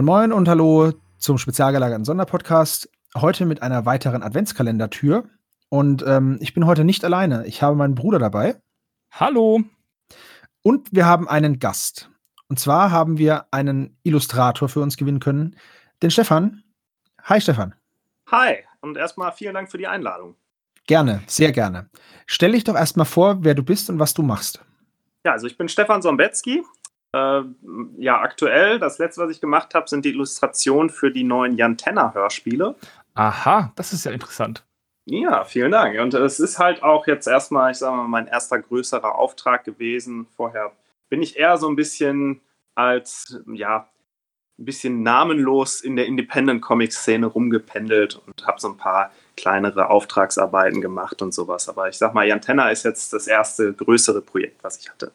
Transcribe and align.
Moin 0.00 0.06
Moin 0.06 0.32
und 0.32 0.48
hallo 0.48 0.94
zum 1.18 1.36
spezial 1.36 1.74
gelagerten 1.74 2.06
Sonderpodcast. 2.06 2.88
Heute 3.14 3.44
mit 3.44 3.60
einer 3.60 3.84
weiteren 3.84 4.22
Adventskalendertür. 4.22 5.28
Und 5.68 6.02
ähm, 6.06 6.38
ich 6.40 6.54
bin 6.54 6.64
heute 6.64 6.84
nicht 6.84 7.04
alleine. 7.04 7.46
Ich 7.46 7.62
habe 7.62 7.76
meinen 7.76 7.94
Bruder 7.94 8.18
dabei. 8.18 8.56
Hallo. 9.12 9.60
Und 10.62 10.88
wir 10.90 11.04
haben 11.04 11.28
einen 11.28 11.58
Gast. 11.58 12.10
Und 12.48 12.58
zwar 12.58 12.90
haben 12.90 13.18
wir 13.18 13.44
einen 13.50 13.98
Illustrator 14.02 14.70
für 14.70 14.80
uns 14.80 14.96
gewinnen 14.96 15.20
können, 15.20 15.56
den 16.02 16.10
Stefan. 16.10 16.62
Hi 17.24 17.38
Stefan. 17.38 17.74
Hi 18.30 18.54
und 18.80 18.96
erstmal 18.96 19.32
vielen 19.32 19.52
Dank 19.52 19.70
für 19.70 19.76
die 19.76 19.86
Einladung. 19.86 20.34
Gerne, 20.86 21.20
sehr 21.26 21.52
gerne. 21.52 21.90
Stell 22.24 22.52
dich 22.52 22.64
doch 22.64 22.74
erstmal 22.74 23.04
vor, 23.04 23.44
wer 23.44 23.54
du 23.54 23.62
bist 23.62 23.90
und 23.90 23.98
was 23.98 24.14
du 24.14 24.22
machst. 24.22 24.64
Ja, 25.26 25.32
also 25.32 25.46
ich 25.46 25.58
bin 25.58 25.68
Stefan 25.68 26.00
Sombetzky, 26.00 26.64
äh, 27.12 27.42
ja, 27.98 28.20
aktuell, 28.20 28.78
das 28.78 28.98
letzte, 28.98 29.22
was 29.22 29.30
ich 29.30 29.40
gemacht 29.40 29.74
habe, 29.74 29.88
sind 29.88 30.04
die 30.04 30.10
Illustrationen 30.10 30.90
für 30.90 31.10
die 31.10 31.24
neuen 31.24 31.56
Jan 31.56 31.76
Tenner 31.76 32.14
Hörspiele. 32.14 32.76
Aha, 33.14 33.72
das 33.76 33.92
ist 33.92 34.04
ja 34.04 34.12
interessant. 34.12 34.64
Ja, 35.06 35.44
vielen 35.44 35.72
Dank. 35.72 35.98
Und 35.98 36.14
es 36.14 36.38
ist 36.38 36.58
halt 36.58 36.82
auch 36.82 37.06
jetzt 37.06 37.26
erstmal, 37.26 37.72
ich 37.72 37.78
sage 37.78 37.96
mal, 37.96 38.06
mein 38.06 38.28
erster 38.28 38.60
größerer 38.60 39.16
Auftrag 39.16 39.64
gewesen. 39.64 40.26
Vorher 40.36 40.72
bin 41.08 41.22
ich 41.22 41.36
eher 41.36 41.56
so 41.56 41.68
ein 41.68 41.74
bisschen 41.74 42.40
als, 42.76 43.40
ja, 43.52 43.88
ein 44.58 44.64
bisschen 44.64 45.02
namenlos 45.02 45.80
in 45.80 45.96
der 45.96 46.06
Independent-Comic-Szene 46.06 47.26
rumgependelt 47.26 48.20
und 48.26 48.46
habe 48.46 48.60
so 48.60 48.68
ein 48.68 48.76
paar 48.76 49.10
kleinere 49.36 49.88
Auftragsarbeiten 49.88 50.80
gemacht 50.80 51.22
und 51.22 51.32
sowas. 51.32 51.68
Aber 51.68 51.88
ich 51.88 51.96
sag 51.96 52.14
mal, 52.14 52.26
Jan 52.26 52.42
Tenner 52.42 52.70
ist 52.70 52.84
jetzt 52.84 53.12
das 53.12 53.26
erste 53.26 53.72
größere 53.72 54.20
Projekt, 54.20 54.62
was 54.62 54.78
ich 54.78 54.90
hatte. 54.90 55.12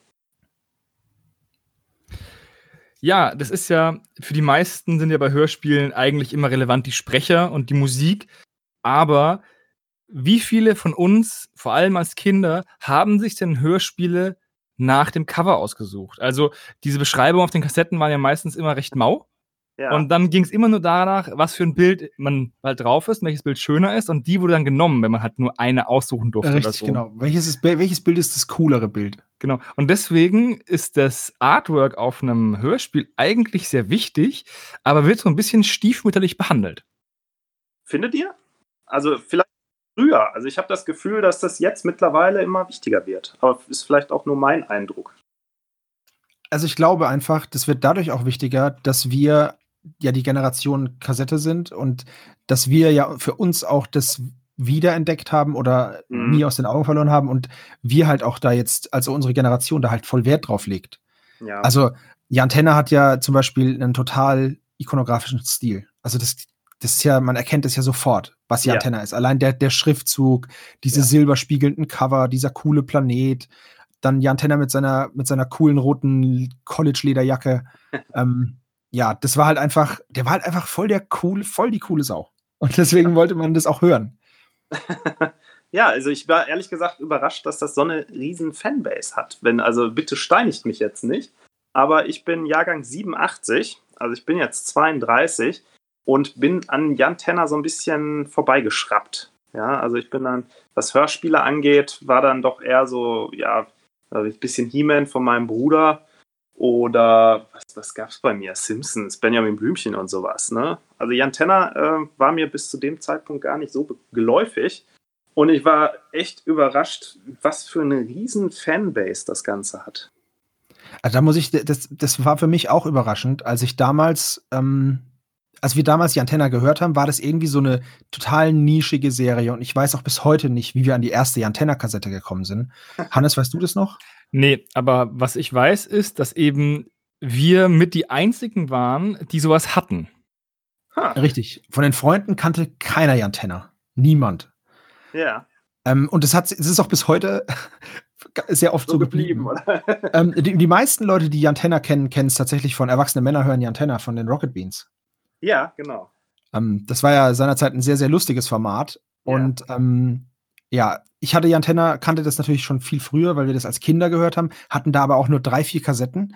Ja, 3.06 3.36
das 3.36 3.52
ist 3.52 3.70
ja, 3.70 4.00
für 4.20 4.34
die 4.34 4.42
meisten 4.42 4.98
sind 4.98 5.12
ja 5.12 5.20
bei 5.20 5.30
Hörspielen 5.30 5.94
eigentlich 5.94 6.34
immer 6.34 6.50
relevant 6.50 6.88
die 6.88 6.92
Sprecher 6.92 7.52
und 7.52 7.70
die 7.70 7.76
Musik. 7.76 8.26
Aber 8.82 9.44
wie 10.08 10.40
viele 10.40 10.76
von 10.76 10.92
uns, 10.92 11.48
vor 11.54 11.74
allem 11.74 11.98
als 11.98 12.16
Kinder, 12.16 12.66
haben 12.82 13.20
sich 13.20 13.36
denn 13.36 13.60
Hörspiele 13.60 14.40
nach 14.78 15.12
dem 15.12 15.28
Cover 15.28 15.58
ausgesucht? 15.58 16.20
Also 16.20 16.52
diese 16.84 16.98
Beschreibungen 16.98 17.44
auf 17.44 17.52
den 17.52 17.62
Kassetten 17.62 18.00
waren 18.00 18.10
ja 18.10 18.18
meistens 18.18 18.56
immer 18.56 18.76
recht 18.76 18.96
mau. 18.96 19.28
Ja. 19.78 19.94
Und 19.94 20.08
dann 20.08 20.30
ging 20.30 20.44
es 20.44 20.52
immer 20.52 20.70
nur 20.70 20.80
danach, 20.80 21.30
was 21.34 21.56
für 21.56 21.64
ein 21.64 21.76
Bild 21.76 22.10
man 22.18 22.54
halt 22.64 22.80
drauf 22.80 23.10
ist, 23.10 23.22
welches 23.24 23.44
Bild 23.44 23.60
schöner 23.60 23.98
ist. 23.98 24.10
Und 24.10 24.26
die 24.26 24.40
wurde 24.40 24.54
dann 24.54 24.64
genommen, 24.64 25.04
wenn 25.04 25.12
man 25.12 25.22
halt 25.22 25.38
nur 25.38 25.60
eine 25.60 25.90
aussuchen 25.90 26.32
durfte. 26.32 26.54
Richtig, 26.54 26.78
so. 26.78 26.86
genau. 26.86 27.12
Welches, 27.16 27.46
ist, 27.46 27.62
welches 27.62 28.02
Bild 28.02 28.18
ist 28.18 28.36
das 28.36 28.48
coolere 28.48 28.88
Bild? 28.88 29.18
Genau. 29.40 29.60
Und 29.76 29.90
deswegen 29.90 30.62
ist 30.62 30.96
das 30.96 31.34
Artwork 31.40 31.98
auf 31.98 32.24
einem 32.24 32.62
Hörspiel 32.62 33.12
eigentlich 33.18 33.68
sehr 33.68 33.90
wichtig, 33.90 34.46
aber 34.84 35.06
wird 35.06 35.20
so 35.20 35.28
ein 35.28 35.36
bisschen 35.36 35.64
stiefmütterlich 35.64 36.38
behandelt. 36.38 36.86
Findet 37.84 38.16
ihr? 38.16 38.34
Also 38.86 39.18
vielleicht 39.18 39.50
früher. 39.98 40.34
Also 40.34 40.48
ich 40.48 40.58
habe 40.58 40.70
das 40.70 40.86
Gefühl, 40.86 41.22
dass 41.22 41.42
das 41.42 41.60
jetzt 41.60 41.84
mittlerweile 41.84 42.42
immer 42.42 42.70
wichtiger 42.70 43.06
wird. 43.06 43.38
Aber 43.42 43.60
ist 43.68 43.84
vielleicht 43.84 44.14
auch 44.14 44.26
nur 44.26 44.38
mein 44.38 44.64
Eindruck. 44.64 45.14
Also 46.50 46.66
ich 46.66 46.78
glaube 46.78 47.10
einfach, 47.10 47.46
das 47.46 47.68
wird 47.68 47.84
dadurch 47.84 48.12
auch 48.12 48.24
wichtiger, 48.24 48.78
dass 48.84 49.10
wir 49.10 49.58
ja 50.02 50.12
die 50.12 50.24
Generation 50.24 51.00
Kassette 51.00 51.38
sind 51.38 51.72
und 51.72 52.06
dass 52.48 52.70
wir 52.70 52.92
ja 52.92 53.18
für 53.18 53.36
uns 53.36 53.64
auch 53.64 53.88
das 53.88 54.22
wiederentdeckt 54.58 55.32
haben 55.32 55.56
oder 55.56 56.04
mhm. 56.10 56.32
nie 56.32 56.46
aus 56.46 56.56
den 56.56 56.66
Augen 56.66 56.86
verloren 56.86 57.10
haben 57.10 57.30
und 57.30 57.50
wir 57.82 58.08
halt 58.08 58.24
auch 58.24 58.40
da 58.40 58.52
jetzt, 58.52 58.94
also 58.94 59.14
unsere 59.14 59.34
Generation 59.34 59.82
da 59.82 59.92
halt 59.92 60.06
voll 60.06 60.26
Wert 60.26 60.48
drauf 60.48 60.68
legt. 60.68 61.00
Ja. 61.46 61.62
Also 61.62 61.92
Jan 62.30 62.50
Tenner 62.50 62.76
hat 62.76 62.92
ja 62.92 63.20
zum 63.20 63.34
Beispiel 63.34 63.76
einen 63.76 63.94
total 63.94 64.58
ikonografischen 64.78 65.44
Stil. 65.44 65.88
Also 66.02 66.18
das, 66.18 66.36
das 66.80 66.96
ist 66.96 67.04
ja, 67.04 67.20
man 67.20 67.36
erkennt 67.36 67.66
es 67.66 67.76
ja 67.76 67.84
sofort, 67.84 68.36
was 68.48 68.66
Jan 68.66 68.76
ja. 68.76 68.80
Tenner 68.80 69.04
ist. 69.04 69.14
Allein 69.14 69.40
der, 69.40 69.54
der 69.54 69.70
Schriftzug, 69.70 70.48
diese 70.84 71.02
ja. 71.02 71.06
silberspiegelnden 71.06 71.88
Cover, 71.88 72.28
dieser 72.28 72.50
coole 72.50 72.84
Planet, 72.84 73.48
dann 74.02 74.22
Jan 74.22 74.38
Tenner 74.38 74.58
mit 74.58 74.72
seiner, 74.72 75.10
mit 75.14 75.28
seiner 75.28 75.46
coolen 75.46 75.78
roten 75.78 76.54
College-Lederjacke. 76.64 77.64
ähm, 78.14 78.58
ja, 78.96 79.14
das 79.14 79.36
war 79.36 79.48
halt 79.48 79.58
einfach, 79.58 80.00
der 80.08 80.24
war 80.24 80.32
halt 80.32 80.46
einfach 80.46 80.68
voll 80.68 80.88
der 80.88 81.06
cool, 81.22 81.44
voll 81.44 81.70
die 81.70 81.80
coole 81.80 82.04
Sau. 82.04 82.32
Und 82.60 82.78
deswegen 82.78 83.14
wollte 83.14 83.36
man 83.36 83.54
das 83.54 83.68
auch 83.68 83.82
hören. 83.82 84.18
ja, 85.72 85.88
also 85.88 86.10
ich 86.10 86.30
war 86.30 86.48
ehrlich 86.48 86.70
gesagt 86.70 87.02
überrascht, 87.02 87.46
dass 87.46 87.60
das 87.60 87.76
so 87.76 87.82
eine 87.82 88.08
riesen 88.10 88.54
Fanbase 88.54 89.18
hat. 89.18 89.38
Wenn, 89.42 89.60
also 89.60 89.92
bitte 89.92 90.16
steinigt 90.16 90.66
mich 90.66 90.80
jetzt 90.80 91.04
nicht. 91.04 91.34
Aber 91.74 92.08
ich 92.08 92.24
bin 92.24 92.46
Jahrgang 92.46 92.86
87, 92.86 93.82
also 93.98 94.14
ich 94.14 94.26
bin 94.26 94.38
jetzt 94.38 94.68
32 94.68 95.62
und 96.06 96.40
bin 96.40 96.62
an 96.70 96.96
Jan 96.96 97.18
Tenner 97.18 97.50
so 97.50 97.58
ein 97.58 97.64
bisschen 97.64 98.28
vorbeigeschraubt. 98.28 99.30
Ja, 99.52 99.82
also 99.82 99.98
ich 99.98 100.10
bin 100.10 100.24
dann, 100.24 100.46
was 100.74 100.94
Hörspiele 100.94 101.42
angeht, 101.42 102.00
war 102.06 102.22
dann 102.22 102.42
doch 102.42 102.62
eher 102.62 102.88
so, 102.88 103.30
ja, 103.34 103.68
ein 104.12 104.40
bisschen 104.40 104.70
He-Man 104.70 105.06
von 105.06 105.24
meinem 105.24 105.48
Bruder 105.48 106.06
oder 106.56 107.48
was, 107.52 107.64
was 107.76 107.94
gab 107.94 108.10
es 108.10 108.20
bei 108.20 108.34
mir? 108.34 108.56
Simpsons, 108.56 109.18
Benjamin 109.18 109.56
Blümchen 109.56 109.94
und 109.94 110.10
sowas. 110.10 110.52
Ne? 110.52 110.78
Also 110.98 111.12
Jan 111.12 111.34
Tenner 111.34 111.76
äh, 111.76 112.08
war 112.18 112.32
mir 112.32 112.50
bis 112.50 112.70
zu 112.70 112.78
dem 112.78 113.02
Zeitpunkt 113.02 113.44
gar 113.44 113.58
nicht 113.58 113.74
so 113.74 113.88
geläufig. 114.14 114.86
Und 115.34 115.50
ich 115.50 115.66
war 115.66 115.94
echt 116.14 116.48
überrascht, 116.48 117.18
was 117.42 117.68
für 117.68 117.82
eine 117.82 118.00
riesen 118.00 118.52
Fanbase 118.52 119.26
das 119.26 119.44
Ganze 119.44 119.86
hat. 119.86 120.12
Also 121.02 121.16
da 121.16 121.22
muss 121.22 121.36
ich, 121.36 121.52
das, 121.52 121.90
das 121.92 122.24
war 122.24 122.38
für 122.38 122.48
mich 122.48 122.70
auch 122.70 122.86
überraschend, 122.86 123.46
als 123.46 123.62
ich 123.62 123.76
damals, 123.76 124.46
ähm, 124.52 125.00
als 125.60 125.76
wir 125.76 125.84
damals 125.84 126.16
Jan 126.16 126.28
Tenner 126.28 126.50
gehört 126.50 126.80
haben, 126.80 126.96
war 126.96 127.06
das 127.06 127.20
irgendwie 127.20 127.48
so 127.48 127.60
eine 127.60 127.82
total 128.12 128.54
nischige 128.54 129.12
Serie 129.12 129.52
und 129.52 129.62
ich 129.62 129.76
weiß 129.76 129.96
auch 129.96 130.04
bis 130.04 130.24
heute 130.24 130.50
nicht, 130.50 130.74
wie 130.74 130.86
wir 130.86 130.96
an 130.96 131.02
die 131.02 131.10
erste 131.10 131.42
Jan 131.42 131.54
Tenner 131.54 131.76
Kassette 131.76 132.10
gekommen 132.10 132.46
sind. 132.46 132.72
Hannes, 133.12 133.36
weißt 133.36 133.54
du 133.54 133.60
das 133.60 133.76
noch? 133.76 134.00
Nee, 134.38 134.66
aber 134.74 135.12
was 135.14 135.38
ich 135.38 135.54
weiß, 135.54 135.86
ist, 135.86 136.20
dass 136.20 136.34
eben 136.34 136.88
wir 137.22 137.70
mit 137.70 137.94
die 137.94 138.10
einzigen 138.10 138.70
waren, 138.70 139.18
die 139.32 139.40
sowas 139.40 139.78
hatten. 139.78 140.10
Ha. 140.94 141.14
Richtig. 141.14 141.64
Von 141.70 141.84
den 141.84 141.94
Freunden 141.94 142.36
kannte 142.36 142.68
keiner 142.68 143.14
Jan 143.14 143.32
Tenner. 143.32 143.72
Niemand. 143.96 144.52
Ja. 145.14 145.48
Ähm, 145.86 146.10
und 146.10 146.26
es, 146.26 146.34
hat, 146.34 146.52
es 146.52 146.66
ist 146.66 146.82
auch 146.82 146.90
bis 146.90 147.08
heute 147.08 147.46
sehr 148.50 148.74
oft 148.74 148.90
so, 148.90 148.96
so 148.96 149.00
geblieben. 149.00 149.46
geblieben 149.46 150.10
ähm, 150.14 150.34
die, 150.36 150.58
die, 150.58 150.68
meisten 150.68 151.06
Leute, 151.06 151.30
die 151.30 151.40
Jan 151.40 151.56
Tenner 151.56 151.80
kennen, 151.80 152.10
kennen 152.10 152.28
es 152.28 152.36
tatsächlich 152.36 152.76
von 152.76 152.90
erwachsene 152.90 153.22
Männer 153.22 153.46
hören 153.46 153.62
Jan 153.62 153.74
Tenner 153.74 154.00
von 154.00 154.18
den 154.18 154.28
Rocket 154.28 154.54
Beans. 154.54 154.92
Ja, 155.40 155.72
genau. 155.78 156.12
Ähm, 156.52 156.84
das 156.90 157.04
war 157.04 157.14
ja 157.14 157.34
seinerzeit 157.34 157.74
ein 157.74 157.82
sehr, 157.82 157.96
sehr 157.96 158.10
lustiges 158.10 158.50
Format. 158.50 159.00
Ja. 159.24 159.34
Und 159.34 159.64
ähm, 159.70 160.26
ja, 160.76 161.00
ich 161.20 161.34
hatte 161.34 161.48
Jan 161.48 161.62
Tenner, 161.62 161.98
kannte 161.98 162.22
das 162.22 162.38
natürlich 162.38 162.64
schon 162.64 162.82
viel 162.82 163.00
früher, 163.00 163.36
weil 163.36 163.48
wir 163.48 163.54
das 163.54 163.66
als 163.66 163.80
Kinder 163.80 164.10
gehört 164.10 164.38
haben, 164.38 164.50
hatten 164.70 164.92
da 164.92 165.02
aber 165.02 165.16
auch 165.16 165.28
nur 165.28 165.40
drei, 165.40 165.64
vier 165.64 165.82
Kassetten. 165.82 166.36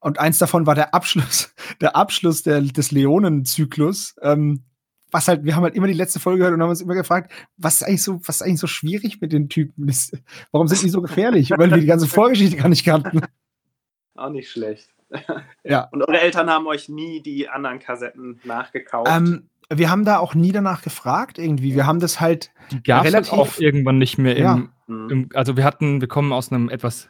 Und 0.00 0.18
eins 0.18 0.38
davon 0.38 0.66
war 0.66 0.74
der 0.74 0.92
Abschluss, 0.92 1.54
der 1.80 1.96
Abschluss 1.96 2.42
der, 2.42 2.60
des 2.60 2.90
Leonenzyklus. 2.90 4.16
Ähm, 4.22 4.64
was 5.10 5.28
halt, 5.28 5.44
wir 5.44 5.54
haben 5.54 5.62
halt 5.62 5.76
immer 5.76 5.86
die 5.86 5.92
letzte 5.92 6.18
Folge 6.18 6.38
gehört 6.38 6.54
und 6.54 6.62
haben 6.62 6.70
uns 6.70 6.80
immer 6.80 6.94
gefragt, 6.94 7.30
was 7.56 7.76
ist 7.76 7.82
eigentlich 7.84 8.02
so, 8.02 8.20
was 8.26 8.36
ist 8.36 8.42
eigentlich 8.42 8.60
so 8.60 8.66
schwierig 8.66 9.20
mit 9.20 9.32
den 9.32 9.48
Typen? 9.48 9.86
Das, 9.86 10.10
warum 10.50 10.66
sind 10.66 10.82
die 10.82 10.88
so 10.88 11.00
gefährlich? 11.00 11.52
weil 11.52 11.70
wir 11.70 11.78
die 11.78 11.86
ganze 11.86 12.08
Vorgeschichte 12.08 12.56
gar 12.56 12.68
nicht 12.68 12.84
kannten. 12.84 13.20
Auch 14.16 14.30
nicht 14.30 14.50
schlecht. 14.50 14.90
Ja. 15.62 15.88
Und 15.92 16.02
eure 16.02 16.20
Eltern 16.20 16.50
haben 16.50 16.66
euch 16.66 16.88
nie 16.88 17.22
die 17.22 17.48
anderen 17.48 17.78
Kassetten 17.78 18.40
nachgekauft? 18.44 19.10
Ähm, 19.10 19.48
wir 19.72 19.90
haben 19.90 20.04
da 20.04 20.18
auch 20.18 20.34
nie 20.34 20.52
danach 20.52 20.82
gefragt 20.82 21.38
irgendwie. 21.38 21.74
Wir 21.74 21.86
haben 21.86 22.00
das 22.00 22.20
halt 22.20 22.50
die 22.70 22.82
gab 22.82 23.04
es 23.04 23.14
halt 23.14 23.32
auch 23.32 23.58
irgendwann 23.58 23.98
nicht 23.98 24.18
mehr 24.18 24.36
im, 24.36 24.44
ja. 24.44 24.56
Mhm. 24.86 25.10
im, 25.10 25.28
also 25.34 25.56
wir 25.56 25.64
hatten, 25.64 26.00
wir 26.00 26.08
kommen 26.08 26.32
aus 26.32 26.52
einem 26.52 26.68
etwas 26.68 27.08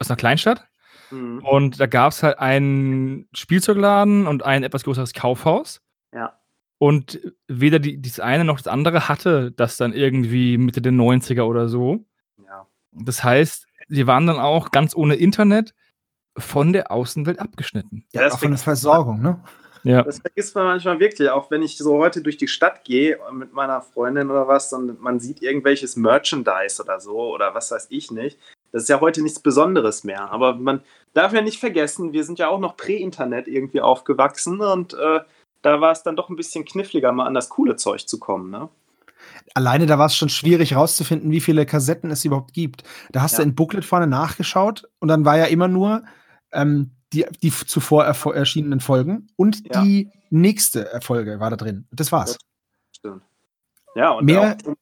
aus 0.00 0.10
einer 0.10 0.16
Kleinstadt 0.16 0.66
mhm. 1.10 1.44
und 1.44 1.80
da 1.80 1.86
gab 1.86 2.12
es 2.12 2.22
halt 2.22 2.38
einen 2.38 3.28
Spielzeugladen 3.32 4.26
und 4.26 4.44
ein 4.44 4.62
etwas 4.62 4.84
größeres 4.84 5.12
Kaufhaus. 5.12 5.80
Ja. 6.12 6.38
Und 6.78 7.20
weder 7.48 7.80
die, 7.80 8.00
das 8.00 8.20
eine 8.20 8.44
noch 8.44 8.58
das 8.58 8.68
andere 8.68 9.08
hatte 9.08 9.50
das 9.50 9.76
dann 9.76 9.92
irgendwie 9.92 10.58
Mitte 10.58 10.80
der 10.80 10.92
90er 10.92 11.42
oder 11.42 11.68
so. 11.68 12.04
Ja. 12.44 12.66
Das 12.92 13.24
heißt, 13.24 13.66
sie 13.88 14.06
waren 14.06 14.26
dann 14.26 14.38
auch 14.38 14.70
ganz 14.70 14.94
ohne 14.94 15.16
Internet 15.16 15.74
von 16.36 16.72
der 16.72 16.92
Außenwelt 16.92 17.40
abgeschnitten. 17.40 18.04
Ja, 18.12 18.22
das 18.22 18.34
auch 18.34 18.38
von 18.38 18.50
der 18.50 18.58
Versorgung, 18.58 19.20
ne? 19.20 19.40
Ja. 19.84 20.02
Das 20.02 20.18
vergisst 20.20 20.54
man 20.54 20.64
manchmal 20.64 20.98
wirklich, 21.00 21.30
auch 21.30 21.50
wenn 21.50 21.62
ich 21.62 21.78
so 21.78 21.98
heute 21.98 22.22
durch 22.22 22.36
die 22.36 22.48
Stadt 22.48 22.84
gehe 22.84 23.18
mit 23.32 23.52
meiner 23.52 23.80
Freundin 23.82 24.30
oder 24.30 24.48
was 24.48 24.72
und 24.72 25.00
man 25.00 25.20
sieht 25.20 25.42
irgendwelches 25.42 25.96
Merchandise 25.96 26.82
oder 26.82 27.00
so 27.00 27.32
oder 27.34 27.54
was 27.54 27.70
weiß 27.70 27.86
ich 27.90 28.10
nicht. 28.10 28.38
Das 28.72 28.82
ist 28.82 28.88
ja 28.88 29.00
heute 29.00 29.22
nichts 29.22 29.40
Besonderes 29.40 30.04
mehr. 30.04 30.30
Aber 30.30 30.54
man 30.54 30.82
darf 31.14 31.32
ja 31.32 31.40
nicht 31.40 31.58
vergessen, 31.58 32.12
wir 32.12 32.24
sind 32.24 32.38
ja 32.38 32.48
auch 32.48 32.60
noch 32.60 32.76
Prä-Internet 32.76 33.48
irgendwie 33.48 33.80
aufgewachsen 33.80 34.60
und 34.60 34.94
äh, 34.94 35.20
da 35.62 35.80
war 35.80 35.92
es 35.92 36.02
dann 36.02 36.16
doch 36.16 36.28
ein 36.28 36.36
bisschen 36.36 36.64
kniffliger, 36.64 37.10
mal 37.12 37.26
an 37.26 37.34
das 37.34 37.48
coole 37.48 37.76
Zeug 37.76 38.06
zu 38.06 38.18
kommen. 38.18 38.50
Ne? 38.50 38.68
Alleine 39.54 39.86
da 39.86 39.98
war 39.98 40.06
es 40.06 40.14
schon 40.16 40.28
schwierig 40.28 40.76
rauszufinden, 40.76 41.30
wie 41.32 41.40
viele 41.40 41.66
Kassetten 41.66 42.10
es 42.10 42.24
überhaupt 42.24 42.52
gibt. 42.52 42.82
Da 43.10 43.22
hast 43.22 43.32
Ja. 43.32 43.38
du 43.38 43.44
in 43.44 43.54
Booklet 43.54 43.84
vorne 43.84 44.06
nachgeschaut 44.06 44.88
und 45.00 45.08
dann 45.08 45.24
war 45.24 45.36
ja 45.38 45.46
immer 45.46 45.68
nur 45.68 46.02
ähm, 46.52 46.90
die, 47.12 47.26
die 47.42 47.50
zuvor 47.50 48.04
erschienenen 48.04 48.80
Folgen 48.80 49.28
und 49.36 49.66
Ja. 49.74 49.82
die 49.82 50.10
nächste 50.30 50.90
Erfolge 50.92 51.40
war 51.40 51.50
da 51.50 51.56
drin. 51.56 51.86
Das 51.90 52.12
war's. 52.12 52.38
Stimmt. 52.94 53.22
Ja, 53.94 54.10
und 54.10 54.26
Mehr- 54.26 54.56
auch, 54.66 54.74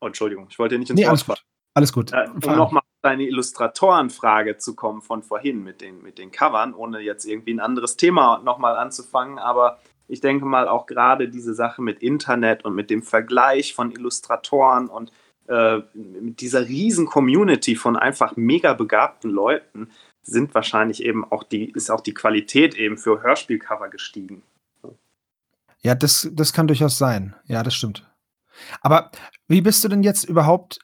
oh, 0.00 0.06
Entschuldigung, 0.06 0.46
ich 0.50 0.58
wollte 0.58 0.74
dir 0.74 0.78
nicht 0.80 0.90
ins 0.90 1.00
Nee, 1.00 1.06
alles 1.06 1.24
gut. 1.24 1.42
Alles 1.74 1.92
gut. 1.92 2.12
Äh, 2.12 2.26
um 2.30 2.56
nochmal 2.56 2.80
auf 2.80 2.98
deine 3.02 3.22
Illustratorenfrage 3.24 4.58
zu 4.58 4.74
kommen 4.74 5.00
von 5.02 5.22
vorhin 5.22 5.62
mit 5.62 5.80
den, 5.80 6.02
mit 6.02 6.18
den 6.18 6.30
Covern, 6.32 6.74
ohne 6.74 7.00
jetzt 7.00 7.24
irgendwie 7.24 7.54
ein 7.54 7.60
anderes 7.60 7.96
Thema 7.96 8.38
nochmal 8.44 8.76
anzufangen, 8.76 9.38
aber 9.38 9.78
ich 10.08 10.20
denke 10.20 10.44
mal 10.46 10.66
auch 10.68 10.86
gerade 10.86 11.28
diese 11.28 11.54
Sache 11.54 11.82
mit 11.82 12.00
Internet 12.02 12.64
und 12.64 12.74
mit 12.74 12.90
dem 12.90 13.02
Vergleich 13.02 13.74
von 13.74 13.90
Illustratoren 13.92 14.88
und 14.88 15.12
äh, 15.48 15.78
mit 15.94 16.40
dieser 16.40 16.66
riesen 16.66 17.06
Community 17.06 17.76
von 17.76 17.96
einfach 17.96 18.36
mega 18.36 18.72
begabten 18.74 19.30
Leuten 19.30 19.90
sind 20.22 20.54
wahrscheinlich 20.54 21.02
eben 21.02 21.24
auch 21.24 21.42
die, 21.42 21.70
ist 21.70 21.90
auch 21.90 22.00
die 22.00 22.14
Qualität 22.14 22.74
eben 22.74 22.98
für 22.98 23.22
Hörspielcover 23.22 23.88
gestiegen. 23.88 24.42
Ja, 25.82 25.94
das, 25.94 26.28
das 26.32 26.52
kann 26.52 26.66
durchaus 26.66 26.98
sein. 26.98 27.34
Ja, 27.46 27.62
das 27.62 27.74
stimmt. 27.74 28.04
Aber 28.80 29.10
wie 29.46 29.60
bist 29.60 29.84
du 29.84 29.88
denn 29.88 30.02
jetzt 30.02 30.24
überhaupt 30.24 30.80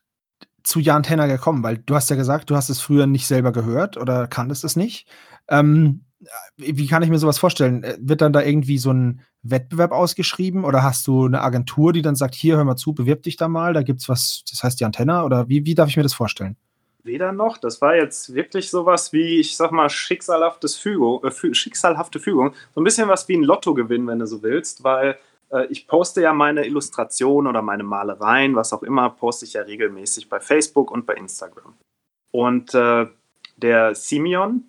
zu 0.62 0.78
Jan 0.78 1.02
Tenner 1.02 1.26
gekommen? 1.26 1.62
Weil 1.62 1.78
du 1.78 1.94
hast 1.94 2.10
ja 2.10 2.16
gesagt, 2.16 2.50
du 2.50 2.56
hast 2.56 2.70
es 2.70 2.80
früher 2.80 3.06
nicht 3.06 3.26
selber 3.26 3.52
gehört 3.52 3.96
oder 3.96 4.28
kanntest 4.28 4.64
es 4.64 4.76
nicht. 4.76 5.08
Ähm, 5.48 6.04
wie 6.56 6.86
kann 6.86 7.02
ich 7.02 7.10
mir 7.10 7.18
sowas 7.18 7.38
vorstellen? 7.38 7.82
Äh, 7.82 7.96
Wird 8.00 8.20
dann 8.20 8.32
da 8.32 8.42
irgendwie 8.42 8.78
so 8.78 8.92
ein 8.92 9.20
Wettbewerb 9.42 9.92
ausgeschrieben 9.92 10.64
oder 10.64 10.82
hast 10.82 11.06
du 11.06 11.26
eine 11.26 11.42
Agentur, 11.42 11.92
die 11.92 12.02
dann 12.02 12.16
sagt, 12.16 12.34
hier, 12.34 12.56
hör 12.56 12.64
mal 12.64 12.76
zu, 12.76 12.94
bewirb 12.94 13.22
dich 13.24 13.36
da 13.36 13.48
mal, 13.48 13.74
da 13.74 13.82
gibt's 13.82 14.08
was, 14.08 14.42
das 14.50 14.62
heißt 14.62 14.80
Jan 14.80 14.92
Tenner 14.92 15.24
oder 15.24 15.48
wie, 15.48 15.66
wie 15.66 15.74
darf 15.74 15.90
ich 15.90 15.96
mir 15.96 16.02
das 16.02 16.14
vorstellen? 16.14 16.56
Weder 17.04 17.32
noch. 17.32 17.58
Das 17.58 17.80
war 17.82 17.94
jetzt 17.94 18.34
wirklich 18.34 18.70
sowas 18.70 19.12
wie, 19.12 19.38
ich 19.38 19.56
sag 19.56 19.72
mal, 19.72 19.90
schicksalhaftes 19.90 20.76
Fügung, 20.76 21.22
äh, 21.22 21.54
schicksalhafte 21.54 22.18
Fügung. 22.18 22.54
So 22.74 22.80
ein 22.80 22.84
bisschen 22.84 23.08
was 23.08 23.28
wie 23.28 23.36
ein 23.36 23.44
Lottogewinn, 23.44 24.06
wenn 24.06 24.18
du 24.18 24.26
so 24.26 24.42
willst, 24.42 24.84
weil 24.84 25.18
äh, 25.50 25.66
ich 25.66 25.86
poste 25.86 26.22
ja 26.22 26.32
meine 26.32 26.66
Illustrationen 26.66 27.48
oder 27.48 27.60
meine 27.60 27.84
Malereien, 27.84 28.56
was 28.56 28.72
auch 28.72 28.82
immer, 28.82 29.10
poste 29.10 29.44
ich 29.44 29.52
ja 29.52 29.62
regelmäßig 29.62 30.30
bei 30.30 30.40
Facebook 30.40 30.90
und 30.90 31.04
bei 31.04 31.14
Instagram. 31.14 31.74
Und 32.32 32.74
äh, 32.74 33.06
der 33.56 33.94
Simeon, 33.94 34.64